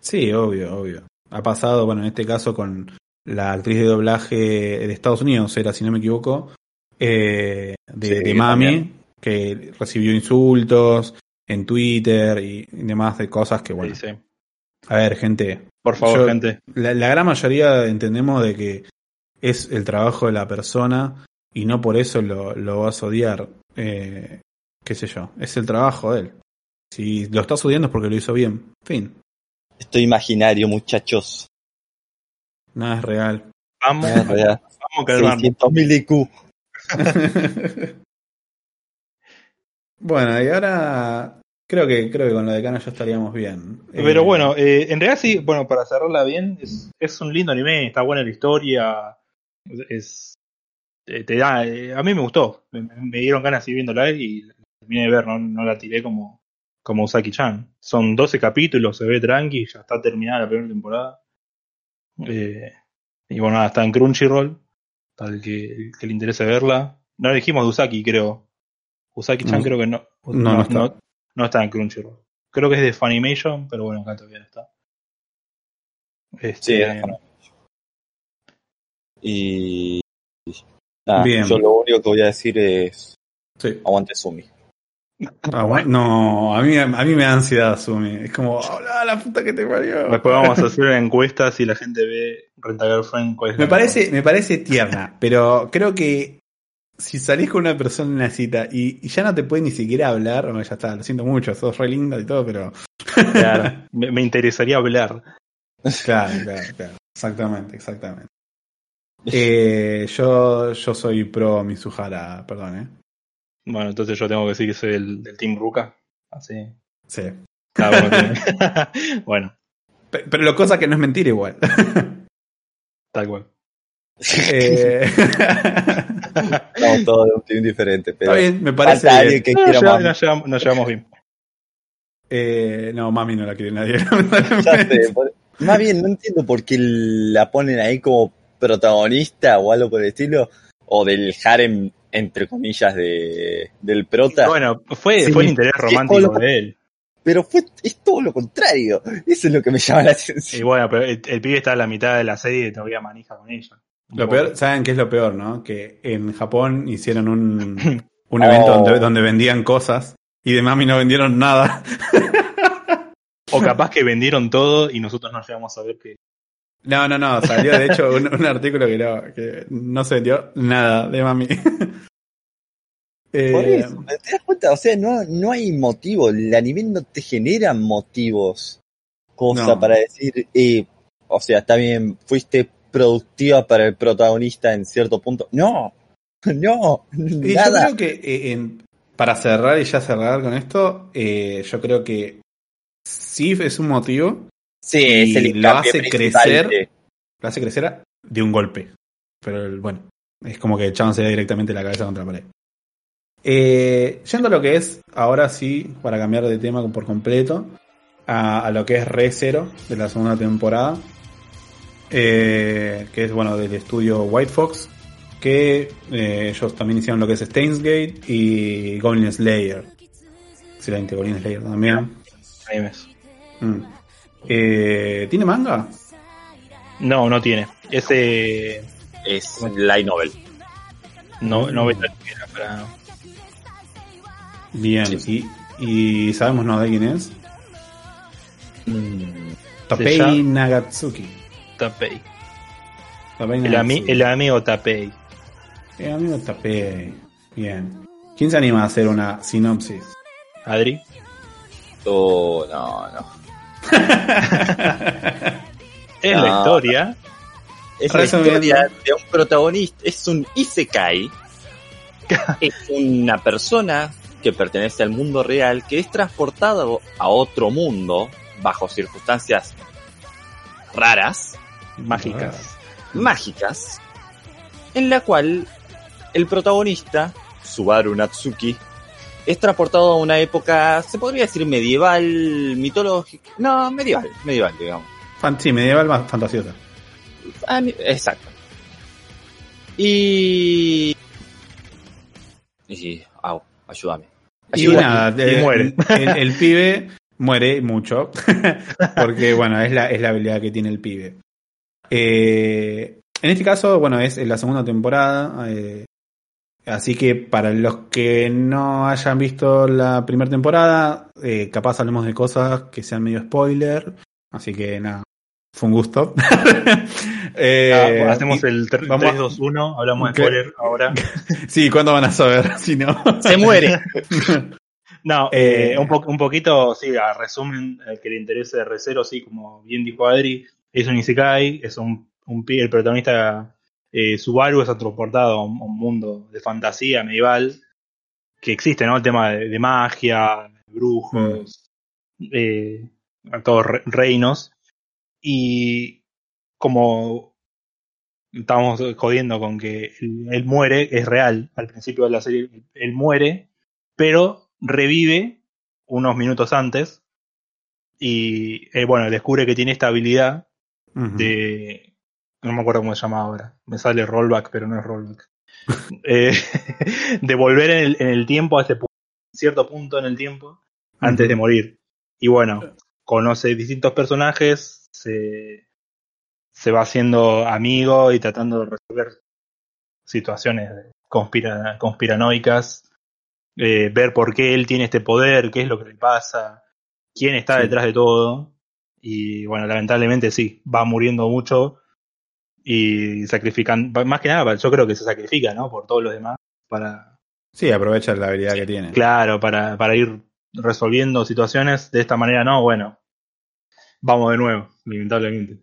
[0.00, 1.02] Sí, obvio, obvio.
[1.30, 2.90] Ha pasado, bueno, en este caso con
[3.24, 6.52] la actriz de doblaje de Estados Unidos, era, si no me equivoco,
[6.98, 8.92] eh, de, Sí, de que Mami, también.
[9.20, 11.14] que recibió insultos
[11.48, 13.94] en Twitter y, y demás de cosas que, bueno.
[13.94, 14.14] sí, sí.
[14.88, 16.60] A ver, gente, Por favor, Yo- gente.
[16.74, 18.84] la, la gran mayoría entendemos de que
[19.40, 23.48] es el trabajo de la persona y no por eso lo, lo vas a odiar.
[23.74, 24.40] Eh,
[24.84, 26.32] qué sé yo, es el trabajo de él.
[26.92, 28.72] Si lo estás odiando es porque lo hizo bien.
[28.84, 29.12] Fin,
[29.78, 31.48] Esto imaginario, muchachos.
[32.74, 33.50] nada es real.
[33.80, 34.60] Vamos, Es real.
[34.60, 35.42] vamos a calmarnos.
[35.42, 36.28] 600.000 IQ.
[39.98, 43.80] bueno, y ahora creo que creo que con lo de Cano ya estaríamos bien.
[43.92, 47.52] Pero Eh, bueno, eh, en realidad sí, bueno, para cerrarla bien, es, es un lindo
[47.52, 49.16] anime, está buena la historia,
[49.88, 50.34] es
[51.06, 54.42] eh, te da, a mí me gustó, me, me dieron ganas de seguir viéndola y
[54.42, 56.42] la terminé de ver, no, no la tiré como,
[56.82, 57.74] como Usaki-chan.
[57.78, 61.20] Son 12 capítulos, se ve tranqui, ya está terminada la primera temporada.
[62.26, 62.72] Eh,
[63.28, 64.60] y bueno, nada, está en Crunchyroll,
[65.16, 67.00] tal que, el que le interese verla.
[67.18, 68.46] No le dijimos de Usaki, creo.
[69.14, 69.64] Usaki-chan No.
[69.64, 70.06] creo que no.
[70.26, 70.98] No, no está.
[71.34, 72.18] no está en Crunchyroll.
[72.52, 74.70] Creo que es de Funimation, pero bueno, acá todavía no está.
[76.40, 77.02] Este, Sí, es.
[79.22, 80.00] Y.
[81.06, 81.44] nada, Bien.
[81.44, 83.14] yo lo único que voy a decir es.
[83.58, 83.80] sí.
[83.84, 84.44] Aguante Sumi.
[85.52, 88.16] Ah, bueno, no, a mí, a mí me da ansiedad, Sumi.
[88.16, 90.08] Es como, hola, la puta que te parió.
[90.10, 93.36] Después vamos a hacer una encuesta si la gente ve Renta Girlfriend.
[93.36, 96.40] cuál es Me parece, me parece tierna, pero creo que
[96.98, 99.70] si salís con una persona en una cita y, y ya no te puede ni
[99.70, 102.72] siquiera hablar, bueno, ya está, lo siento mucho, sos re linda y todo, pero.
[103.32, 105.22] Claro, me, me interesaría hablar.
[106.04, 106.92] Claro, claro, claro.
[107.14, 108.26] Exactamente, exactamente.
[109.28, 112.88] Eh, yo, yo soy pro Mizuhara, perdón, eh.
[113.66, 115.94] Bueno, entonces yo tengo que decir que soy del, del Team Ruka.
[116.30, 116.54] Así.
[117.06, 117.22] Sí.
[119.24, 119.54] Bueno,
[120.10, 121.56] Pe- Pero lo cosa que no es mentira igual.
[123.12, 123.46] tal cual.
[124.50, 125.04] Eh,
[126.74, 128.32] Estamos todos de un team diferente, pero.
[128.34, 129.06] Está bien, me parece.
[129.08, 131.06] falta alguien que No, quiera nos, llevamos, nos llevamos bien.
[132.30, 133.98] Eh, no, mami no la quiere nadie.
[134.64, 139.72] Ya sé, por- Más bien, no entiendo por qué la ponen ahí como protagonista o
[139.72, 140.48] algo por el estilo.
[140.86, 144.46] O del harem, entre comillas, de, del prota.
[144.48, 146.76] Bueno, fue, Sí, fue el interés romántico lo- de él.
[147.22, 149.02] Pero fue, es todo lo contrario.
[149.26, 150.62] Eso es lo que me llama la Y atención.
[150.66, 153.36] bueno, pero el, el pibe está a la mitad de la serie y todavía manija
[153.36, 153.76] con ella.
[154.14, 155.64] Lo peor, ¿saben qué es lo peor, no?
[155.64, 157.78] Que en Japón hicieron un,
[158.30, 158.44] un Oh.
[158.44, 160.14] evento donde, donde vendían cosas
[160.44, 161.82] y de mami no vendieron nada.
[163.52, 166.16] O capaz que vendieron todo y nosotros no llegamos a ver que,
[166.86, 170.52] No, no, no, salió de hecho un, un artículo que no, que no se vendió
[170.54, 171.46] nada de mami.
[173.32, 174.72] Eh, Por eso, ¿te das cuenta?
[174.72, 176.30] O sea, no, no hay motivo.
[176.30, 178.80] El anime no te genera motivos.
[179.34, 179.80] Cosa No.
[179.80, 180.86] para decir, eh,
[181.28, 185.48] o sea, está bien, fuiste productiva para el protagonista en cierto punto.
[185.52, 185.92] No,
[186.46, 187.90] no, Y nada.
[187.90, 188.82] yo creo que eh, en-
[189.16, 192.40] para cerrar y ya cerrar con esto, eh, yo creo que
[193.06, 194.48] sí es un motivo,
[194.86, 196.68] Sí, y es el lo hace crecer.
[196.68, 196.88] de-
[197.42, 198.88] lo hace crecer de un golpe.
[199.44, 200.00] Pero el- bueno,
[200.44, 202.44] es como que el chabón se da directamente la cabeza contra la pared.
[203.42, 207.66] Eh, yendo a lo que es, ahora sí, para cambiar de tema por completo,
[208.26, 210.96] a, a lo que es Re Zero de la segunda temporada,
[212.10, 214.88] eh, que es bueno del estudio White Fox,
[215.40, 219.84] que eh, ellos también hicieron lo que es Steins Gate y Goblin Slayer.
[220.76, 222.10] Excelente, Goblin Slayer también.
[223.60, 223.95] Mm.
[224.48, 225.88] Eh, ¿Tiene manga?
[227.00, 227.66] No, no tiene.
[227.90, 228.82] Ese
[229.24, 230.32] Es light novel.
[231.40, 232.00] no, no era
[232.52, 232.84] para.
[234.72, 235.48] Bien, Sí.
[235.78, 237.32] y, y sabemos no de quién es.
[238.86, 239.52] Mm,
[239.88, 241.26] Tapei llama- Nagatsuki.
[241.78, 242.20] Tapei.
[243.38, 244.12] Tapei El, ami- Nagatsuki.
[244.12, 245.12] el amigo Tapei.
[245.98, 247.14] El amigo Tapei.
[247.54, 248.06] Bien.
[248.36, 250.04] ¿Quién se anima a hacer una sinopsis?
[250.64, 251.00] Adri.
[252.04, 253.45] oh, no, no.
[256.22, 256.42] Es No.
[256.42, 257.16] la historia.
[258.00, 261.30] Es la historia de un protagonista, es un Isekai.
[262.60, 264.12] es una persona
[264.42, 268.28] que pertenece al mundo real que es transportado a otro mundo
[268.62, 269.74] bajo circunstancias
[270.94, 271.56] raras,
[271.98, 272.76] Mágicas.
[273.14, 274.00] mágicas,
[274.94, 275.66] en la cual
[276.34, 277.32] el protagonista,
[277.62, 278.76] Subaru Natsuki,
[279.46, 282.22] es transportado a una época, se podría decir medieval,
[282.76, 285.06] mitológica, no, medieval, medieval, digamos.
[285.38, 286.74] Fan- sí, medieval más fantasiosa.
[287.66, 288.48] Ah, Exacto.
[289.96, 291.16] Y.
[292.88, 293.22] Y.
[293.42, 294.24] Au, ayúdame.
[294.74, 295.02] Y Ayúdame.
[295.02, 295.94] nada, y eh, muere.
[296.08, 298.30] El, el pibe muere mucho.
[299.16, 301.36] porque, bueno, es la, es la habilidad que tiene el pibe.
[302.10, 305.66] Eh, en este caso, bueno, es la segunda temporada.
[305.70, 306.04] eh,
[306.86, 312.32] así que para los que no hayan visto la primera temporada, eh, capaz hablemos de
[312.34, 314.14] cosas que sean medio spoiler.
[314.52, 315.22] Así que nada,
[315.74, 316.34] fue un gusto.
[317.58, 319.98] Eh, Ah, hacemos y- el 3, vamos a- 2, 1.
[319.98, 320.42] Hablamos de ¿Qué?
[320.42, 321.14] spoiler ahora.
[321.68, 322.72] Sí, ¿cuándo van a saber?
[322.78, 323.16] Si no.
[323.40, 323.98] Se muere.
[325.24, 328.84] No, Eh, eh, un, po- un poquito, sí, a resumen, el que le interese de
[328.84, 333.74] Recero, sí, como bien dijo Adri, es un Isekai, es un, un pi- el protagonista
[334.18, 337.82] eh, Subaru es transportado a un, mundo de fantasía medieval
[338.62, 339.18] que existe, ¿no?
[339.18, 341.90] El tema de, de magia, brujos,
[342.50, 343.10] eh,
[343.52, 344.72] a todos re- reinos.
[345.42, 346.24] Y
[346.78, 347.54] como
[348.52, 353.12] estábamos jodiendo con que él, él muere, es real, al principio de la serie, él
[353.12, 353.68] muere,
[354.16, 355.60] pero revive
[356.06, 357.22] unos minutos antes
[358.18, 360.68] y eh, bueno, descubre que tiene esta habilidad
[361.36, 362.15] de...
[362.62, 363.76] No me acuerdo cómo se llama ahora.
[363.86, 365.48] Me sale rollback, pero no es rollback.
[366.24, 366.52] Eh,
[367.42, 368.98] de volver en el, en el tiempo a este
[369.52, 370.80] cierto punto en el tiempo
[371.20, 372.00] antes de morir.
[372.40, 372.80] Y bueno,
[373.24, 375.86] conoce distintos personajes, se,
[376.72, 379.40] se va haciendo amigo y tratando de resolver
[380.24, 380.90] situaciones
[381.28, 383.08] conspira- conspiranoicas,
[383.76, 386.82] eh, ver por qué él tiene este poder, qué es lo que le pasa,
[387.34, 387.82] quién está Sí.
[387.82, 388.72] detrás de todo.
[389.20, 392.00] Y bueno, lamentablemente sí, va muriendo mucho
[392.88, 395.90] y sacrifican, más que nada, yo creo que se sacrifica, ¿no?
[395.90, 396.56] Por todos los demás
[396.88, 397.36] para,
[397.72, 399.10] Sí, aprovecha la habilidad que tiene.
[399.10, 400.40] claro, para, para ir
[400.72, 403.18] resolviendo situaciones de esta manera, no, bueno,
[404.20, 405.78] vamos de nuevo, lamentablemente.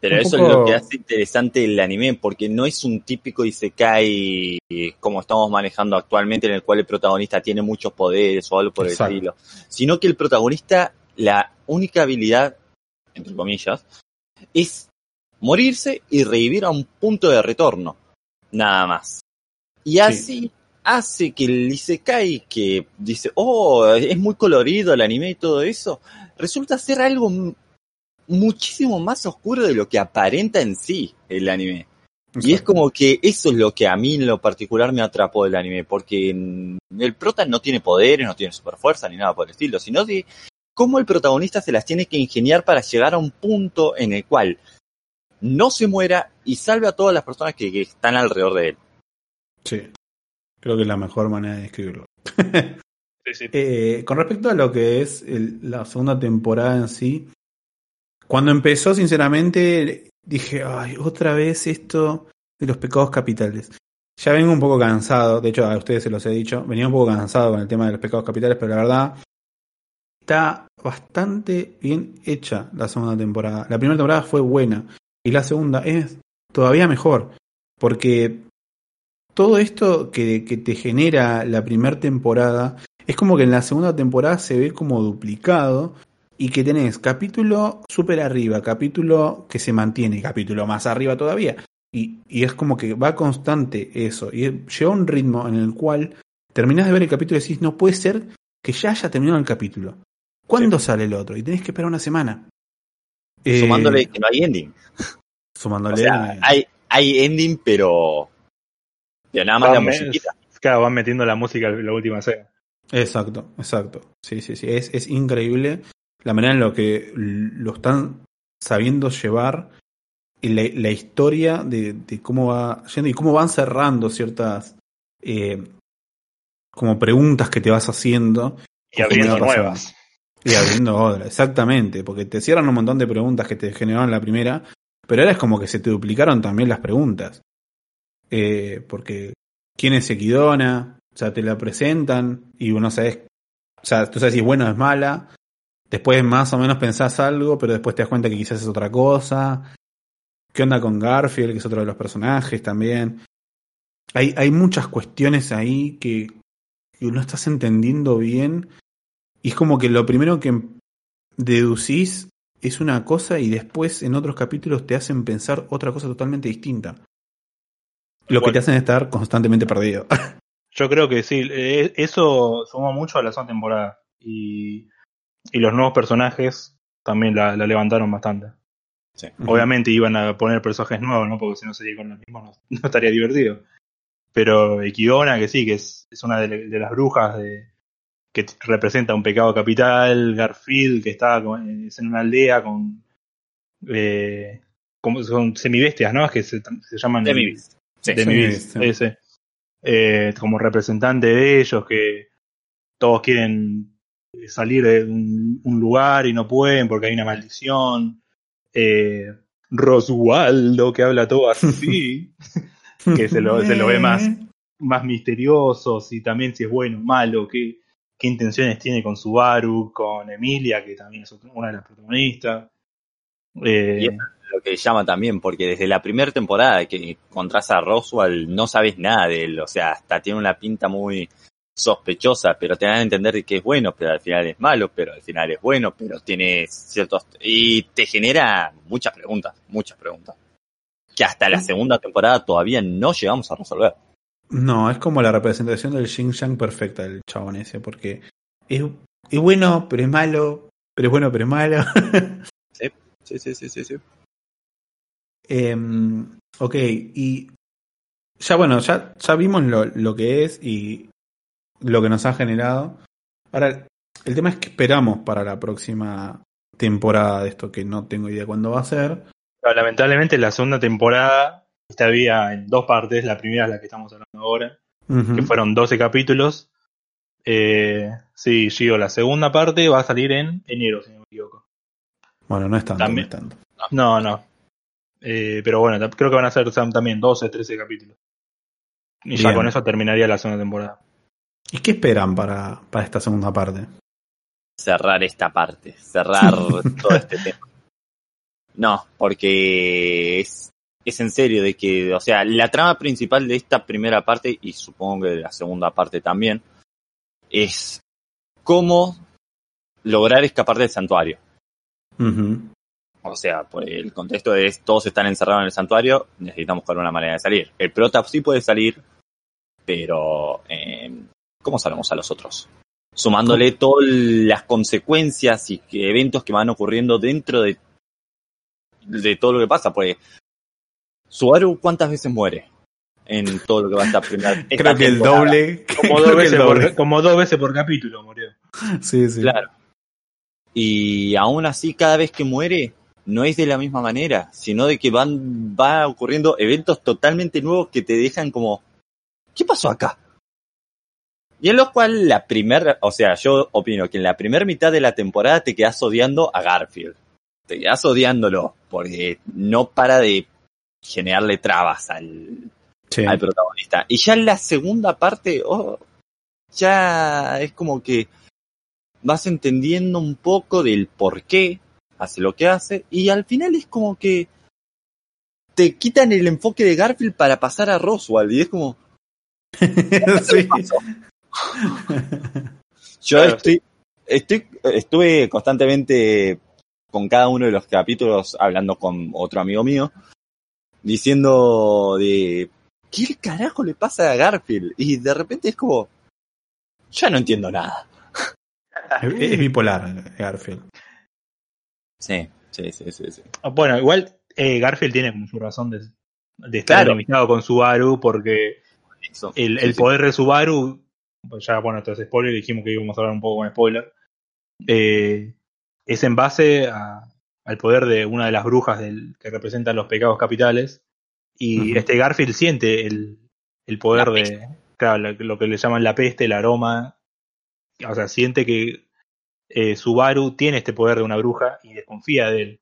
[0.00, 3.00] Pero Un eso poco- es lo que hace interesante el anime, porque no es un
[3.02, 8.46] típico Isekai eh, como estamos manejando actualmente, en el cual el protagonista tiene muchos poderes
[8.52, 9.10] o algo por Exacto.
[9.10, 9.34] el estilo.
[9.68, 12.56] Sino que el protagonista, la única habilidad,
[13.14, 13.84] entre comillas,
[14.54, 14.87] es
[15.40, 17.96] morirse y revivir a un punto de retorno.
[18.50, 19.20] Nada más.
[19.84, 20.50] Y así
[20.84, 26.00] hace que el Isekai, que dice, oh, es muy colorido el anime y todo eso,
[26.36, 27.30] resulta ser algo
[28.26, 31.86] muchísimo más oscuro de lo que aparenta en sí el anime.
[32.40, 35.44] Y es como que eso es lo que a mí en lo particular me atrapó
[35.44, 39.46] del anime, porque el prota no tiene poderes, no tiene super fuerza ni nada por
[39.46, 40.24] el estilo, sino de
[40.74, 44.24] cómo el protagonista se las tiene que ingeniar para llegar a un punto en el
[44.24, 44.58] cual
[45.40, 48.76] no se muera y salve a todas las personas que, que están alrededor de él.
[49.64, 49.82] Sí.
[50.60, 52.04] Creo que es la mejor manera de describirlo.
[53.26, 53.48] Sí, sí.
[53.52, 57.28] Eh, con respecto a lo que es el- la segunda temporada en sí,
[58.26, 62.28] Cuando empezó, sinceramente, dije, ay, otra vez esto
[62.58, 63.70] de los pecados capitales.
[64.18, 66.92] Ya vengo un poco cansado, de hecho a ustedes se los he dicho, venía un
[66.94, 69.14] poco cansado con el tema de los pecados capitales, pero la verdad
[70.20, 73.66] está bastante bien hecha la segunda temporada.
[73.68, 74.86] La primera temporada fue buena
[75.28, 76.18] y la segunda es
[76.52, 77.32] todavía mejor,
[77.78, 78.40] porque
[79.34, 82.76] todo esto que, que te genera la primera temporada
[83.06, 85.94] es como que en la segunda temporada se ve como duplicado
[86.38, 91.56] y que tenés capítulo súper arriba, capítulo que se mantiene, capítulo más arriba todavía.
[91.92, 94.30] Y, y, es como que va constante eso.
[94.32, 96.14] Y lleva un ritmo en el cual
[96.52, 98.28] terminás de ver el capítulo y decís, no puede ser
[98.62, 99.96] que ya haya terminado el capítulo.
[100.46, 100.86] ¿Cuándo Sí.
[100.86, 101.36] sale el otro?
[101.36, 102.48] Y tenés que esperar una semana.
[103.44, 104.72] Sumándole Eh, que no hay ending.
[105.58, 105.94] Sumándole.
[105.94, 108.28] O sea, hay, hay ending, pero.
[109.32, 110.34] Pero nada más Va la mes- musiquita.
[110.60, 112.48] Claro, van metiendo la música en la última escena.
[112.90, 114.00] Exacto, exacto.
[114.22, 114.66] Sí, sí, sí.
[114.68, 115.82] Es, es increíble
[116.24, 118.22] la manera en la que lo están
[118.60, 119.70] sabiendo llevar
[120.40, 124.74] y la, la historia de, de cómo va yendo y cómo van cerrando ciertas
[125.22, 125.62] eh,
[126.72, 128.56] como preguntas que te vas haciendo
[128.90, 129.94] Y abriendo nuevas.
[130.44, 131.26] y abriendo otra.
[131.26, 134.64] Exactamente, porque te cierran un montón de preguntas que te generaron la primera,
[135.08, 137.40] pero ahora es como que se te duplicaron también las preguntas.
[138.30, 139.32] Eh, porque
[139.74, 143.20] quién es Equidona, o sea, te la presentan y uno sabes,
[143.82, 145.30] o sea, tú sabes si es buena o es mala.
[145.88, 148.90] Después más o menos pensás algo, pero después te das cuenta que quizás es otra
[148.92, 149.74] cosa.
[150.52, 153.22] ¿Qué onda con Garfield, que es otro de los personajes también?
[154.12, 156.26] Hay, hay muchas cuestiones ahí que,
[156.92, 158.68] que no estás entendiendo bien.
[159.40, 160.60] Y es como que lo primero que
[161.38, 162.28] deducís
[162.60, 166.96] es una cosa y después en otros capítulos te hacen pensar otra cosa totalmente distinta.
[168.28, 170.06] Lo que te hacen estar constantemente perdido.
[170.70, 173.98] Yo creo que sí, eh, eso sumó mucho a la segunda temporada.
[174.20, 174.88] Y,
[175.50, 178.52] y los nuevos personajes también la, la levantaron bastante.
[179.46, 181.38] Obviamente iban a poner personajes nuevos, ¿no?
[181.38, 183.62] Porque si no sería con los mismos, no, no estaría divertido.
[184.32, 187.72] Pero Equidona, que sí, que es, es una de, de las brujas de,
[188.32, 190.34] que representa un pecado capital.
[190.34, 193.02] Garfield, que está con- es en una aldea con.
[193.88, 194.60] Eh,
[195.00, 196.24] como son semibestias, ¿no?
[196.24, 197.24] Es que se, se llaman.
[197.24, 197.74] Demi-beast.
[198.00, 198.12] Sí.
[198.80, 199.18] Ese.
[199.82, 202.28] Eh, como representante de ellos, que
[202.98, 203.92] todos quieren
[204.46, 208.22] salir de un, un lugar y no pueden porque hay una maldición.
[208.74, 209.26] Eh,
[209.70, 212.32] Roswaldo, que habla todo así,
[213.16, 214.28] que se lo, se lo ve más,
[214.78, 217.78] más misterioso, si también si es bueno o malo, qué,
[218.18, 222.68] qué intenciones tiene con Subaru, con Emilia, que también es otra- una de las protagonistas.
[223.64, 224.16] Eh, Y eso
[224.50, 228.98] Lo que llama también, porque desde la primera temporada que encontrás a Roswell no sabes
[228.98, 231.28] nada de él, o sea, hasta tiene una pinta muy
[231.76, 235.12] sospechosa, pero te dan a entender que es bueno, pero al final es malo, pero
[235.12, 237.26] al final es bueno, pero tiene ciertos...
[237.40, 240.34] Y te genera muchas preguntas, muchas preguntas,
[241.14, 243.94] que hasta la segunda temporada todavía no llegamos a resolver.
[244.50, 248.22] No, es como la representación del Xing Yang perfecta del chabón ese, porque
[248.68, 248.82] es,
[249.30, 251.84] es bueno, pero es malo, pero es bueno, pero es malo.
[253.28, 253.96] Sí, sí, sí, sí, sí.
[255.46, 257.50] Em, ok, y
[258.38, 261.10] ya bueno, ya, ya vimos lo, lo que es y
[261.80, 262.96] lo que nos ha generado.
[263.52, 263.86] Ahora,
[264.24, 266.42] el tema es que esperamos para la próxima
[266.76, 269.24] temporada de esto, que no tengo idea cuándo va a ser.
[269.60, 273.24] Pero lamentablemente la segunda temporada está vía en dos partes.
[273.24, 274.78] La primera es la que estamos hablando ahora,
[275.08, 276.70] que fueron 12 capítulos.
[277.44, 281.64] Eh, sí, Gio, la segunda parte va a salir en enero, si no me equivoco.
[282.46, 283.28] Bueno, no es tanto, También.
[283.30, 283.56] no es tanto.
[283.90, 284.44] No, no.
[285.20, 288.16] Eh, pero bueno, creo que van a ser tam- también 12, 13 capítulos.
[289.24, 291.00] Y ya con eso terminaría la segunda temporada.
[291.72, 293.86] ¿Y qué esperan para, para esta segunda parte?
[294.80, 296.54] cerrar esta parte, cerrar
[297.02, 297.58] todo este tema.
[298.74, 300.70] No, porque es,
[301.08, 304.72] es en serio de que, o sea, la trama principal de esta primera parte, y
[304.72, 306.62] supongo que de la segunda parte también,
[307.50, 308.00] es
[308.62, 309.16] cómo
[310.04, 311.38] lograr escapar del santuario.
[313.22, 317.12] O sea, pues el contexto es todos están encerrados en el santuario, necesitamos buscar una
[317.12, 317.70] manera de salir.
[317.78, 319.02] El prota sí puede salir,
[319.84, 321.10] pero eh,
[321.62, 322.68] ¿cómo sabemos a los otros?
[323.14, 327.76] Sumándole todas las consecuencias y que- eventos que van ocurriendo dentro de,
[329.04, 330.16] de todo lo que pasa, pues
[331.28, 332.68] Subaru cuántas veces muere
[333.26, 335.84] en todo lo que va a estar primera Creo que el doble.
[336.00, 336.86] Como dos, veces el doble.
[336.86, 338.48] por, como dos veces por capítulo murió.
[339.00, 339.42] Sí, sí.
[339.42, 339.70] Claro.
[340.74, 342.94] Y aún así, cada vez que muere,
[343.26, 347.88] no es de la misma manera, sino de que van, va ocurriendo eventos totalmente nuevos
[347.88, 348.82] que te dejan como,
[349.54, 350.18] ¿qué pasó acá?
[351.60, 354.92] Y en los cuales la primera, o sea, yo opino que en la primera mitad
[354.92, 357.16] de la temporada te quedas odiando a Garfield.
[357.66, 360.46] te quedas odiándolo, porque no para de
[361.08, 362.70] generarle trabas al,
[363.10, 363.24] Sí.
[363.24, 364.04] al protagonista.
[364.08, 365.98] Y ya en la segunda parte, oh,
[366.74, 368.28] ya es como que
[369.22, 371.80] vas entendiendo un poco del por qué
[372.18, 374.48] hace lo que hace, y al final es como que
[375.74, 378.96] te quitan el enfoque de Garfield para pasar a Roswell, y es como,
[380.42, 380.68] Sí.
[383.22, 383.82] Yo Claro, estoy,
[384.26, 386.58] estoy, estuve constantemente
[387.10, 390.12] con cada uno de los capítulos hablando con otro amigo mío,
[391.02, 392.70] diciendo de
[393.10, 394.92] ¿qué carajo le pasa a Garfield?
[394.96, 396.08] Y de repente es como,
[397.10, 398.06] ya no entiendo nada.
[399.22, 400.88] Es, es bipolar, Garfield.
[402.20, 403.30] Sí, sí, sí, sí.
[403.30, 403.42] sí.
[403.72, 406.00] Bueno, igual eh, Garfield tiene como su razón de,
[406.58, 407.46] de estar Claro.
[407.46, 408.82] con Subaru porque
[409.30, 409.98] Eso, el, sí, el sí.
[409.98, 411.04] poder de Subaru,
[411.48, 414.12] pues ya bueno, esto es spoiler, dijimos que íbamos a hablar un poco con spoiler,
[414.86, 415.54] eh,
[416.06, 417.27] es en base a-
[417.68, 421.02] al poder de una de las brujas del, que representan los pecados capitales
[421.58, 423.38] y este Garfield siente el,
[423.86, 424.66] el poder de,
[424.96, 427.18] claro, lo, lo que le llaman la peste, el aroma,
[428.08, 429.06] o sea, siente que
[429.68, 432.80] eh, Subaru tiene este poder de una bruja y desconfía de él.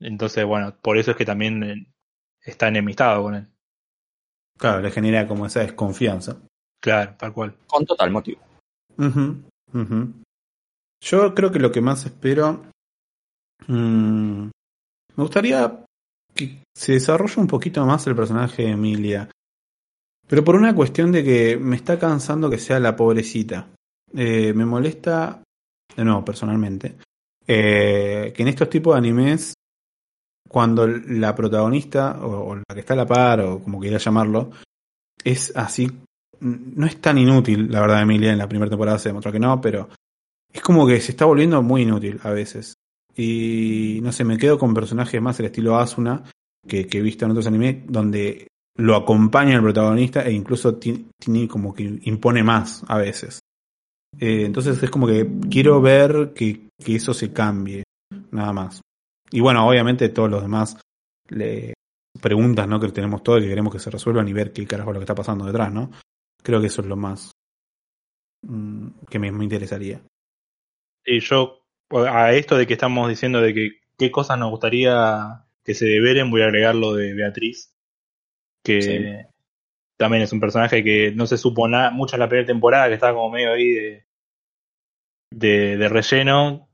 [0.00, 1.86] Entonces, bueno, por eso es que también eh,
[2.42, 3.46] está enemistado con él.
[4.58, 6.42] Claro, le genera como esa desconfianza.
[6.82, 7.56] Claro, tal cual.
[7.66, 8.42] Con total motivo.
[11.02, 12.70] Yo creo que lo que más espero.
[13.66, 14.44] Mm,
[15.16, 15.84] me gustaría
[16.34, 19.28] que se desarrolle un poquito más el personaje de Emilia.
[20.26, 23.68] Pero por una cuestión de que me está cansando que sea la pobrecita.
[24.14, 25.42] Eh, me molesta,
[25.96, 26.96] de nuevo, personalmente,
[27.46, 29.54] eh, que en estos tipos de animes,
[30.48, 34.50] cuando la protagonista, o, o la que está a la par, o como quiera llamarlo,
[35.24, 35.88] es así
[36.40, 39.60] no es tan inútil, la verdad, Emilia, en la primera temporada se demostró que no,
[39.60, 39.88] pero
[40.52, 42.74] es como que se está volviendo muy inútil a veces.
[43.16, 46.24] Y no sé, me quedo con personajes más el estilo Asuna,
[46.66, 48.46] que, que he visto en otros animes, donde
[48.78, 53.40] lo acompaña el protagonista e incluso ti- tiene como que impone más a veces.
[54.18, 57.82] Eh, entonces es como que quiero ver que, que eso se cambie,
[58.30, 58.80] nada más.
[59.30, 60.76] Y bueno, obviamente todos los demás
[61.28, 61.74] le
[62.20, 62.80] preguntas ¿no?
[62.80, 65.00] que tenemos todos y que queremos que se resuelvan y ver qué carajo es lo
[65.00, 65.90] que está pasando detrás, ¿no?
[66.42, 67.30] Creo que eso es lo más
[68.46, 70.00] mm, que me, me interesaría.
[71.06, 71.59] Y yo,
[71.90, 76.30] a esto de que estamos diciendo de que qué cosas nos gustaría que se deberen,
[76.30, 77.74] voy a agregar lo de Beatriz,
[78.64, 79.06] que Sí.
[79.96, 82.94] también es un personaje que no se supo nada, mucho en la primera temporada, que
[82.94, 84.06] estaba como medio ahí de,
[85.32, 86.68] de, de relleno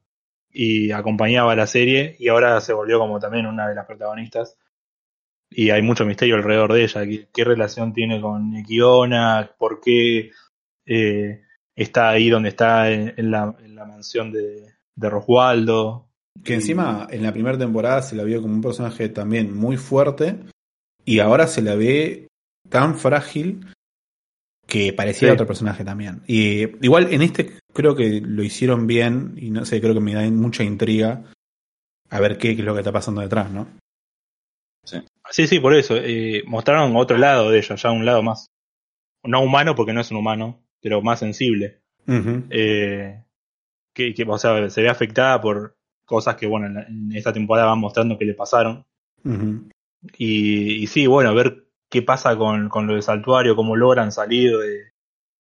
[0.51, 4.57] y acompañaba la serie, y ahora se volvió como también una de las protagonistas.
[5.51, 10.31] Y hay mucho misterio alrededor de ella, qué, qué relación tiene con Kiona, por qué
[10.87, 11.43] eh,
[11.75, 16.09] está ahí donde está en, en la, en la mansión de, de Roswaldo.
[16.45, 20.39] Que encima en la primera temporada se la vio como un personaje también muy fuerte
[21.05, 22.29] y ahora se la ve
[22.69, 23.67] tan frágil
[24.67, 25.33] que parecía Sí.
[25.35, 26.23] otro personaje también.
[26.27, 30.15] Y igual en este creo que lo hicieron bien y no sé, creo que me
[30.15, 31.25] da mucha intriga
[32.11, 33.67] a ver qué, qué es lo que está pasando detrás, ¿no?
[35.31, 35.97] Sí, sí, por eso.
[35.97, 38.47] eh, mostraron otro lado de ella, ya un lado más,
[39.25, 41.81] no humano porque no es un humano, pero más sensible.
[42.51, 43.23] Eh,
[43.97, 47.33] que, que, o sea, se ve afectada por cosas que, bueno, en, la- en esta
[47.33, 48.85] temporada van mostrando que le pasaron.
[50.19, 54.57] Y, y sí, bueno, ver qué pasa con, con lo de Saltuario, cómo logran salir
[54.57, 54.93] de,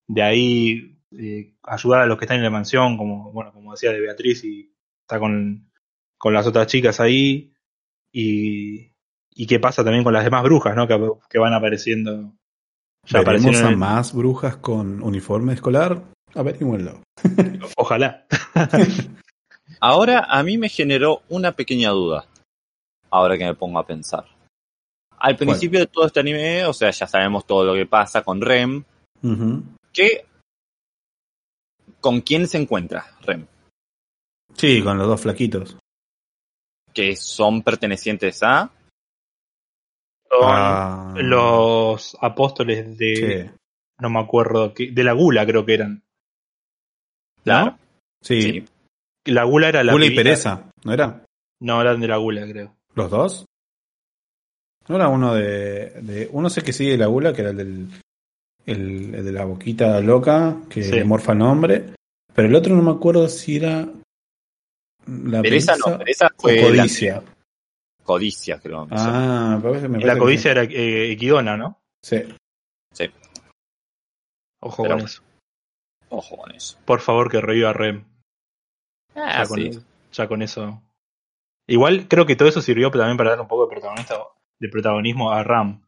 [0.09, 3.93] de ahí, eh, ayudar a los que están en la mansión, como, bueno, como decía
[3.93, 5.71] de Beatriz, y está con,
[6.19, 7.53] con las otras chicas ahí,
[8.11, 8.93] y,
[9.35, 10.89] y qué pasa también con las demás brujas, ¿no?
[10.89, 10.99] Que,
[11.29, 12.33] que van apareciendo.
[13.09, 16.03] Ya ¿Veremos aparecieron a en- más brujas con uniforme escolar?
[16.37, 17.01] Averígüenlo.
[17.77, 18.27] Ojalá.
[19.81, 22.27] Ahora a mí me generó una pequeña duda.
[23.11, 24.25] Ahora que me pongo a pensar.
[25.19, 28.41] Al principio de todo este anime, o sea, ya sabemos todo lo que pasa con
[28.41, 28.85] Rem.
[29.93, 30.27] ¿Qué?
[32.01, 33.47] ¿Con quién se encuentra Rem?
[34.55, 35.77] Sí, con los dos flaquitos.
[36.93, 38.71] Que son pertenecientes a.
[40.31, 43.17] Son Ah, los apóstoles de.
[43.51, 43.61] sí.
[43.99, 44.75] No me acuerdo.
[44.77, 46.03] De la gula, creo que eran.
[47.47, 47.79] Claro.
[48.23, 48.43] Sí.
[48.43, 48.65] Sí.
[49.27, 49.93] La gula era la.
[49.93, 51.25] Gula y Pereza, ¿no era?
[51.61, 52.75] No, eran de la gula, creo.
[52.95, 53.45] ¿Los dos?
[54.89, 57.89] ¿No era uno de, de- Uno sé que sigue la gula, que era el del.
[58.67, 60.91] El, el de la boquita loca, que Sí.
[60.91, 61.95] le morfa el nombre.
[62.35, 63.87] Pero el otro no me acuerdo si era.
[65.07, 66.57] La Pereza no, Pereza o fue.
[66.57, 67.23] la- codicia.
[68.03, 68.87] codicia, creo.
[68.89, 71.79] que Ah, me parece, me la que codicia era eh, Equidona, ¿no?
[72.05, 72.23] Sí.
[72.93, 73.05] sí.
[74.61, 75.23] Ojo Pero- con eso.
[76.09, 76.79] Ojo con eso.
[76.85, 78.05] Por favor, que reviva Rem.
[79.15, 79.81] Ah, ya, con, sí.
[80.13, 80.83] ya con eso
[81.69, 84.15] Igual creo que todo eso sirvió también para dar un poco de, protagonista,
[84.61, 85.83] de protagonismo a Ram.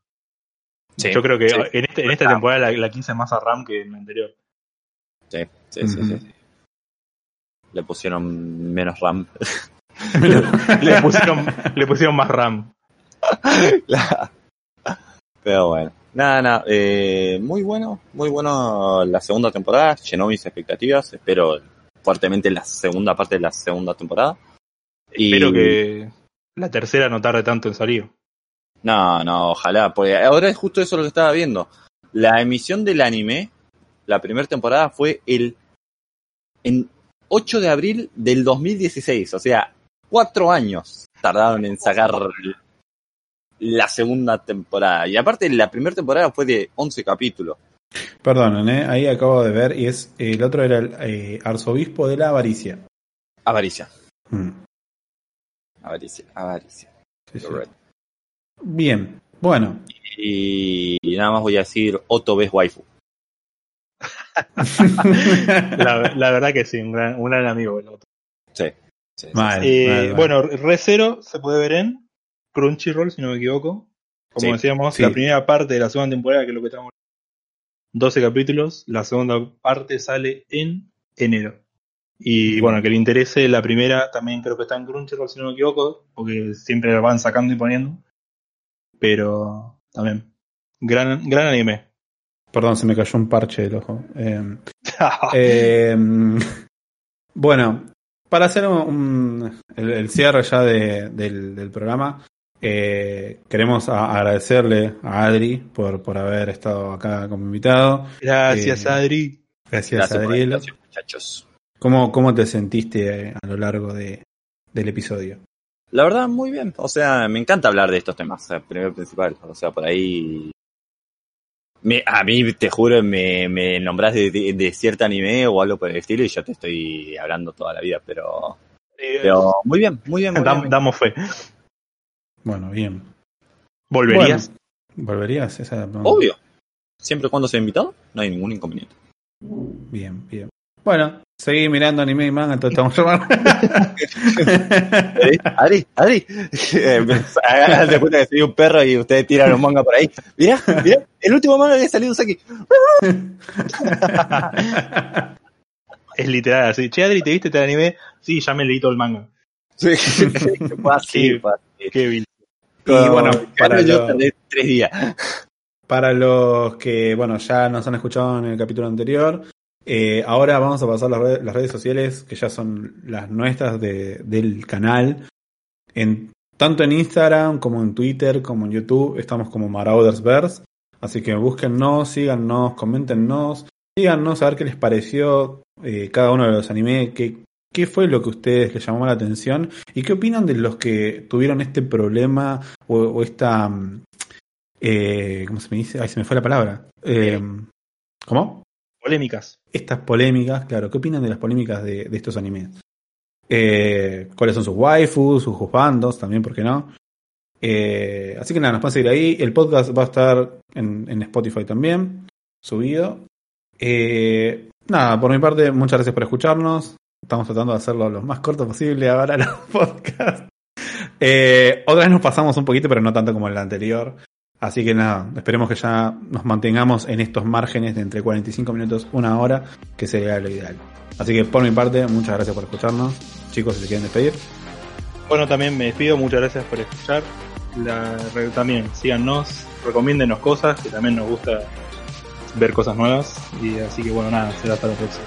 [0.97, 1.57] Sí, Yo creo que sí.
[1.73, 2.31] en, este, en esta Ah.
[2.33, 4.35] temporada la, la quise más a Ram que en la anterior.
[5.29, 6.19] Sí, sí, sí, sí, Ujú.
[6.19, 6.35] sí.
[7.75, 9.27] Le pusieron menos RAM.
[10.83, 11.47] Le pusieron,
[11.77, 12.73] le pusieron más Ram.
[15.45, 15.93] Pero bueno.
[16.19, 16.65] Nada, nada.
[16.67, 19.95] eh, muy bueno, muy bueno la segunda temporada.
[19.95, 21.13] Llenó mis expectativas.
[21.13, 21.61] Espero
[22.03, 24.37] fuertemente la segunda parte de la segunda temporada.
[25.13, 26.11] Y- Espero que
[26.57, 28.11] la tercera no tarde tanto en salir.
[28.83, 29.95] No, no, ojalá.
[29.95, 31.69] Porque ahora es justo eso lo que estaba viendo.
[32.13, 33.53] La emisión del anime,
[34.07, 35.57] la primera temporada fue el
[36.65, 36.91] en
[37.29, 39.35] 8 de abril del 2016.
[39.35, 39.73] O sea,
[40.11, 42.11] cuatro años tardaron en sacar
[43.61, 45.07] la segunda temporada.
[45.09, 47.57] Y aparte, la primera temporada fue de 11 capítulos.
[48.23, 48.85] Perdonen, ¿eh?
[48.87, 52.79] ahí acabo de ver y es el otro era el eh, arzobispo de la avaricia.
[53.45, 53.89] Avaricia.
[54.31, 54.51] Mm,
[55.83, 56.91] Avaricia, avaricia.
[57.33, 57.47] sí, sí.
[57.47, 57.75] Correcto.
[58.63, 59.79] Bien, bueno.
[60.19, 62.85] Y, y nada más voy a decir Otto ves waifu.
[65.79, 67.79] La, la verdad que sí, un gran, un gran amigo.
[67.81, 68.09] el otro.
[68.53, 68.65] Sí.
[69.17, 70.15] sí, sí, Mal, Eh, mal, mal.
[70.17, 72.08] Bueno, Recero se puede ver en
[72.53, 73.89] Crunchyroll, si no me equivoco.
[74.33, 75.03] Como Sí, decíamos, sí.
[75.03, 76.91] la primera parte de la segunda temporada, que es lo que estamos
[77.93, 81.61] 12 capítulos, la segunda parte sale en enero.
[82.19, 85.47] Y bueno, que le interese, la primera también creo que está en Crunchyroll, si no
[85.47, 87.97] me equivoco, porque siempre la van sacando y poniendo.
[88.99, 90.33] Pero también,
[90.81, 91.87] gran, gran anime.
[92.53, 94.05] Perdón, se me cayó un parche del ojo.
[94.17, 94.57] Eh,
[95.35, 95.97] eh,
[97.35, 97.85] bueno,
[98.29, 102.25] para hacer un, un- el, el cierre ya de- del, del programa,
[102.61, 108.07] eh, queremos a- agradecerle a Adri por, por haber estado acá como invitado.
[108.21, 109.41] Gracias, Eh, Adri.
[109.71, 110.61] Gracias, Gracias Adriel.
[110.87, 111.47] muchachos.
[111.79, 114.23] ¿Cómo, ¿Cómo te sentiste eh, a lo largo de,
[114.73, 115.39] del episodio?
[115.91, 116.75] La verdad, muy bien.
[116.77, 119.37] O sea, me encanta hablar de estos temas, o sea, primero y principal.
[119.43, 120.51] O sea, por ahí.
[121.83, 125.77] Me, a mí, te juro, me, me nombras de, de, de cierto anime o algo
[125.77, 128.57] por el estilo y yo te estoy hablando toda la vida, pero.
[128.99, 130.35] Eh, Pero muy bien, muy bien.
[130.35, 130.69] Muy bien.
[130.69, 131.15] damos fe.
[132.45, 133.03] Bueno, bien.
[133.91, 134.49] ¿Volverías?
[134.49, 135.61] Bueno, ¿Volverías?
[135.61, 136.11] Esa es la pregunta.
[136.11, 136.37] Obvio.
[137.01, 138.95] Siempre y cuando sea invitado, no hay ningún inconveniente.
[139.41, 140.49] Bien, bien.
[140.85, 143.27] Bueno, seguí mirando anime y manga, entonces estamos llamando.
[145.57, 146.27] Adri, Adri, Adri.
[146.73, 147.05] Eh,
[147.91, 150.11] de cuenta que soy un perro y ustedes tiran un manga por ahí.
[150.37, 152.39] Mirá, mirá, el último manga que ha salido aquí.
[156.17, 156.91] Es literal así.
[156.91, 157.97] Che, Adri, ¿te viste este anime?
[158.21, 159.29] Sí, ya me leí todo el manga.
[159.77, 159.95] Sí,
[160.83, 161.41] fue así.
[162.93, 164.91] Y bueno, para yo tardé tres días.
[165.87, 169.43] Para los que, bueno, ya nos han escuchado en el capítulo anterior,
[169.87, 174.21] eh, ahora vamos a pasar las las redes sociales, que ya son las nuestras de-
[174.25, 175.27] del canal.
[175.95, 180.63] En, tanto en Instagram como en Twitter, como en YouTube, estamos como Maraudersverse.
[181.01, 183.67] Así que búsquennos, síganos, coméntenos,
[183.97, 188.07] díganos a ver qué les pareció eh, cada uno de los animes, qué, qué fue
[188.07, 191.61] lo que a ustedes les llamó la atención y qué opinan de los que tuvieron
[191.61, 193.69] este problema o, o esta...
[193.69, 194.03] mm,
[194.81, 196.01] eh, ¿Cómo se me dice?
[196.01, 196.89] Ay, se me fue la palabra.
[197.03, 197.41] Eh,
[198.27, 198.63] ¿Cómo?
[199.01, 199.57] Polémicas.
[199.73, 202.81] Estas polémicas, claro, ¿qué opinan de las polémicas de, de estos animes?
[203.49, 206.19] Eh, ¿Cuáles son sus waifus, sus juzbandos?
[206.19, 206.93] También, ¿por qué no?
[207.61, 209.37] Eh, así que nada, nos pueden seguir ahí.
[209.41, 212.29] El podcast va a estar en, en Spotify también,
[212.63, 213.21] subido.
[213.79, 216.97] Eh, nada, por mi parte, muchas gracias por escucharnos.
[217.29, 220.49] Estamos tratando de hacerlo lo más corto posible ahora los podcasts.
[221.21, 224.17] Eh, otra vez nos pasamos un poquito, pero no tanto como en el anterior.
[224.59, 229.09] Así que nada, esperemos que ya nos mantengamos en estos márgenes de entre 45 minutos,
[229.13, 229.63] una hora,
[229.95, 230.79] que sería lo ideal.
[231.19, 233.13] Así que por mi parte, muchas gracias por escucharnos.
[233.51, 234.33] Chicos, si se quieren despedir.
[235.29, 236.17] Bueno, también me despido.
[236.17, 237.23] Muchas gracias por escuchar.
[237.85, 238.17] La,
[238.55, 241.61] también síganos, recomiéndenos cosas, que también nos gusta
[242.55, 243.37] ver cosas nuevas.
[243.63, 245.27] Y así que bueno, nada, será hasta la próxima.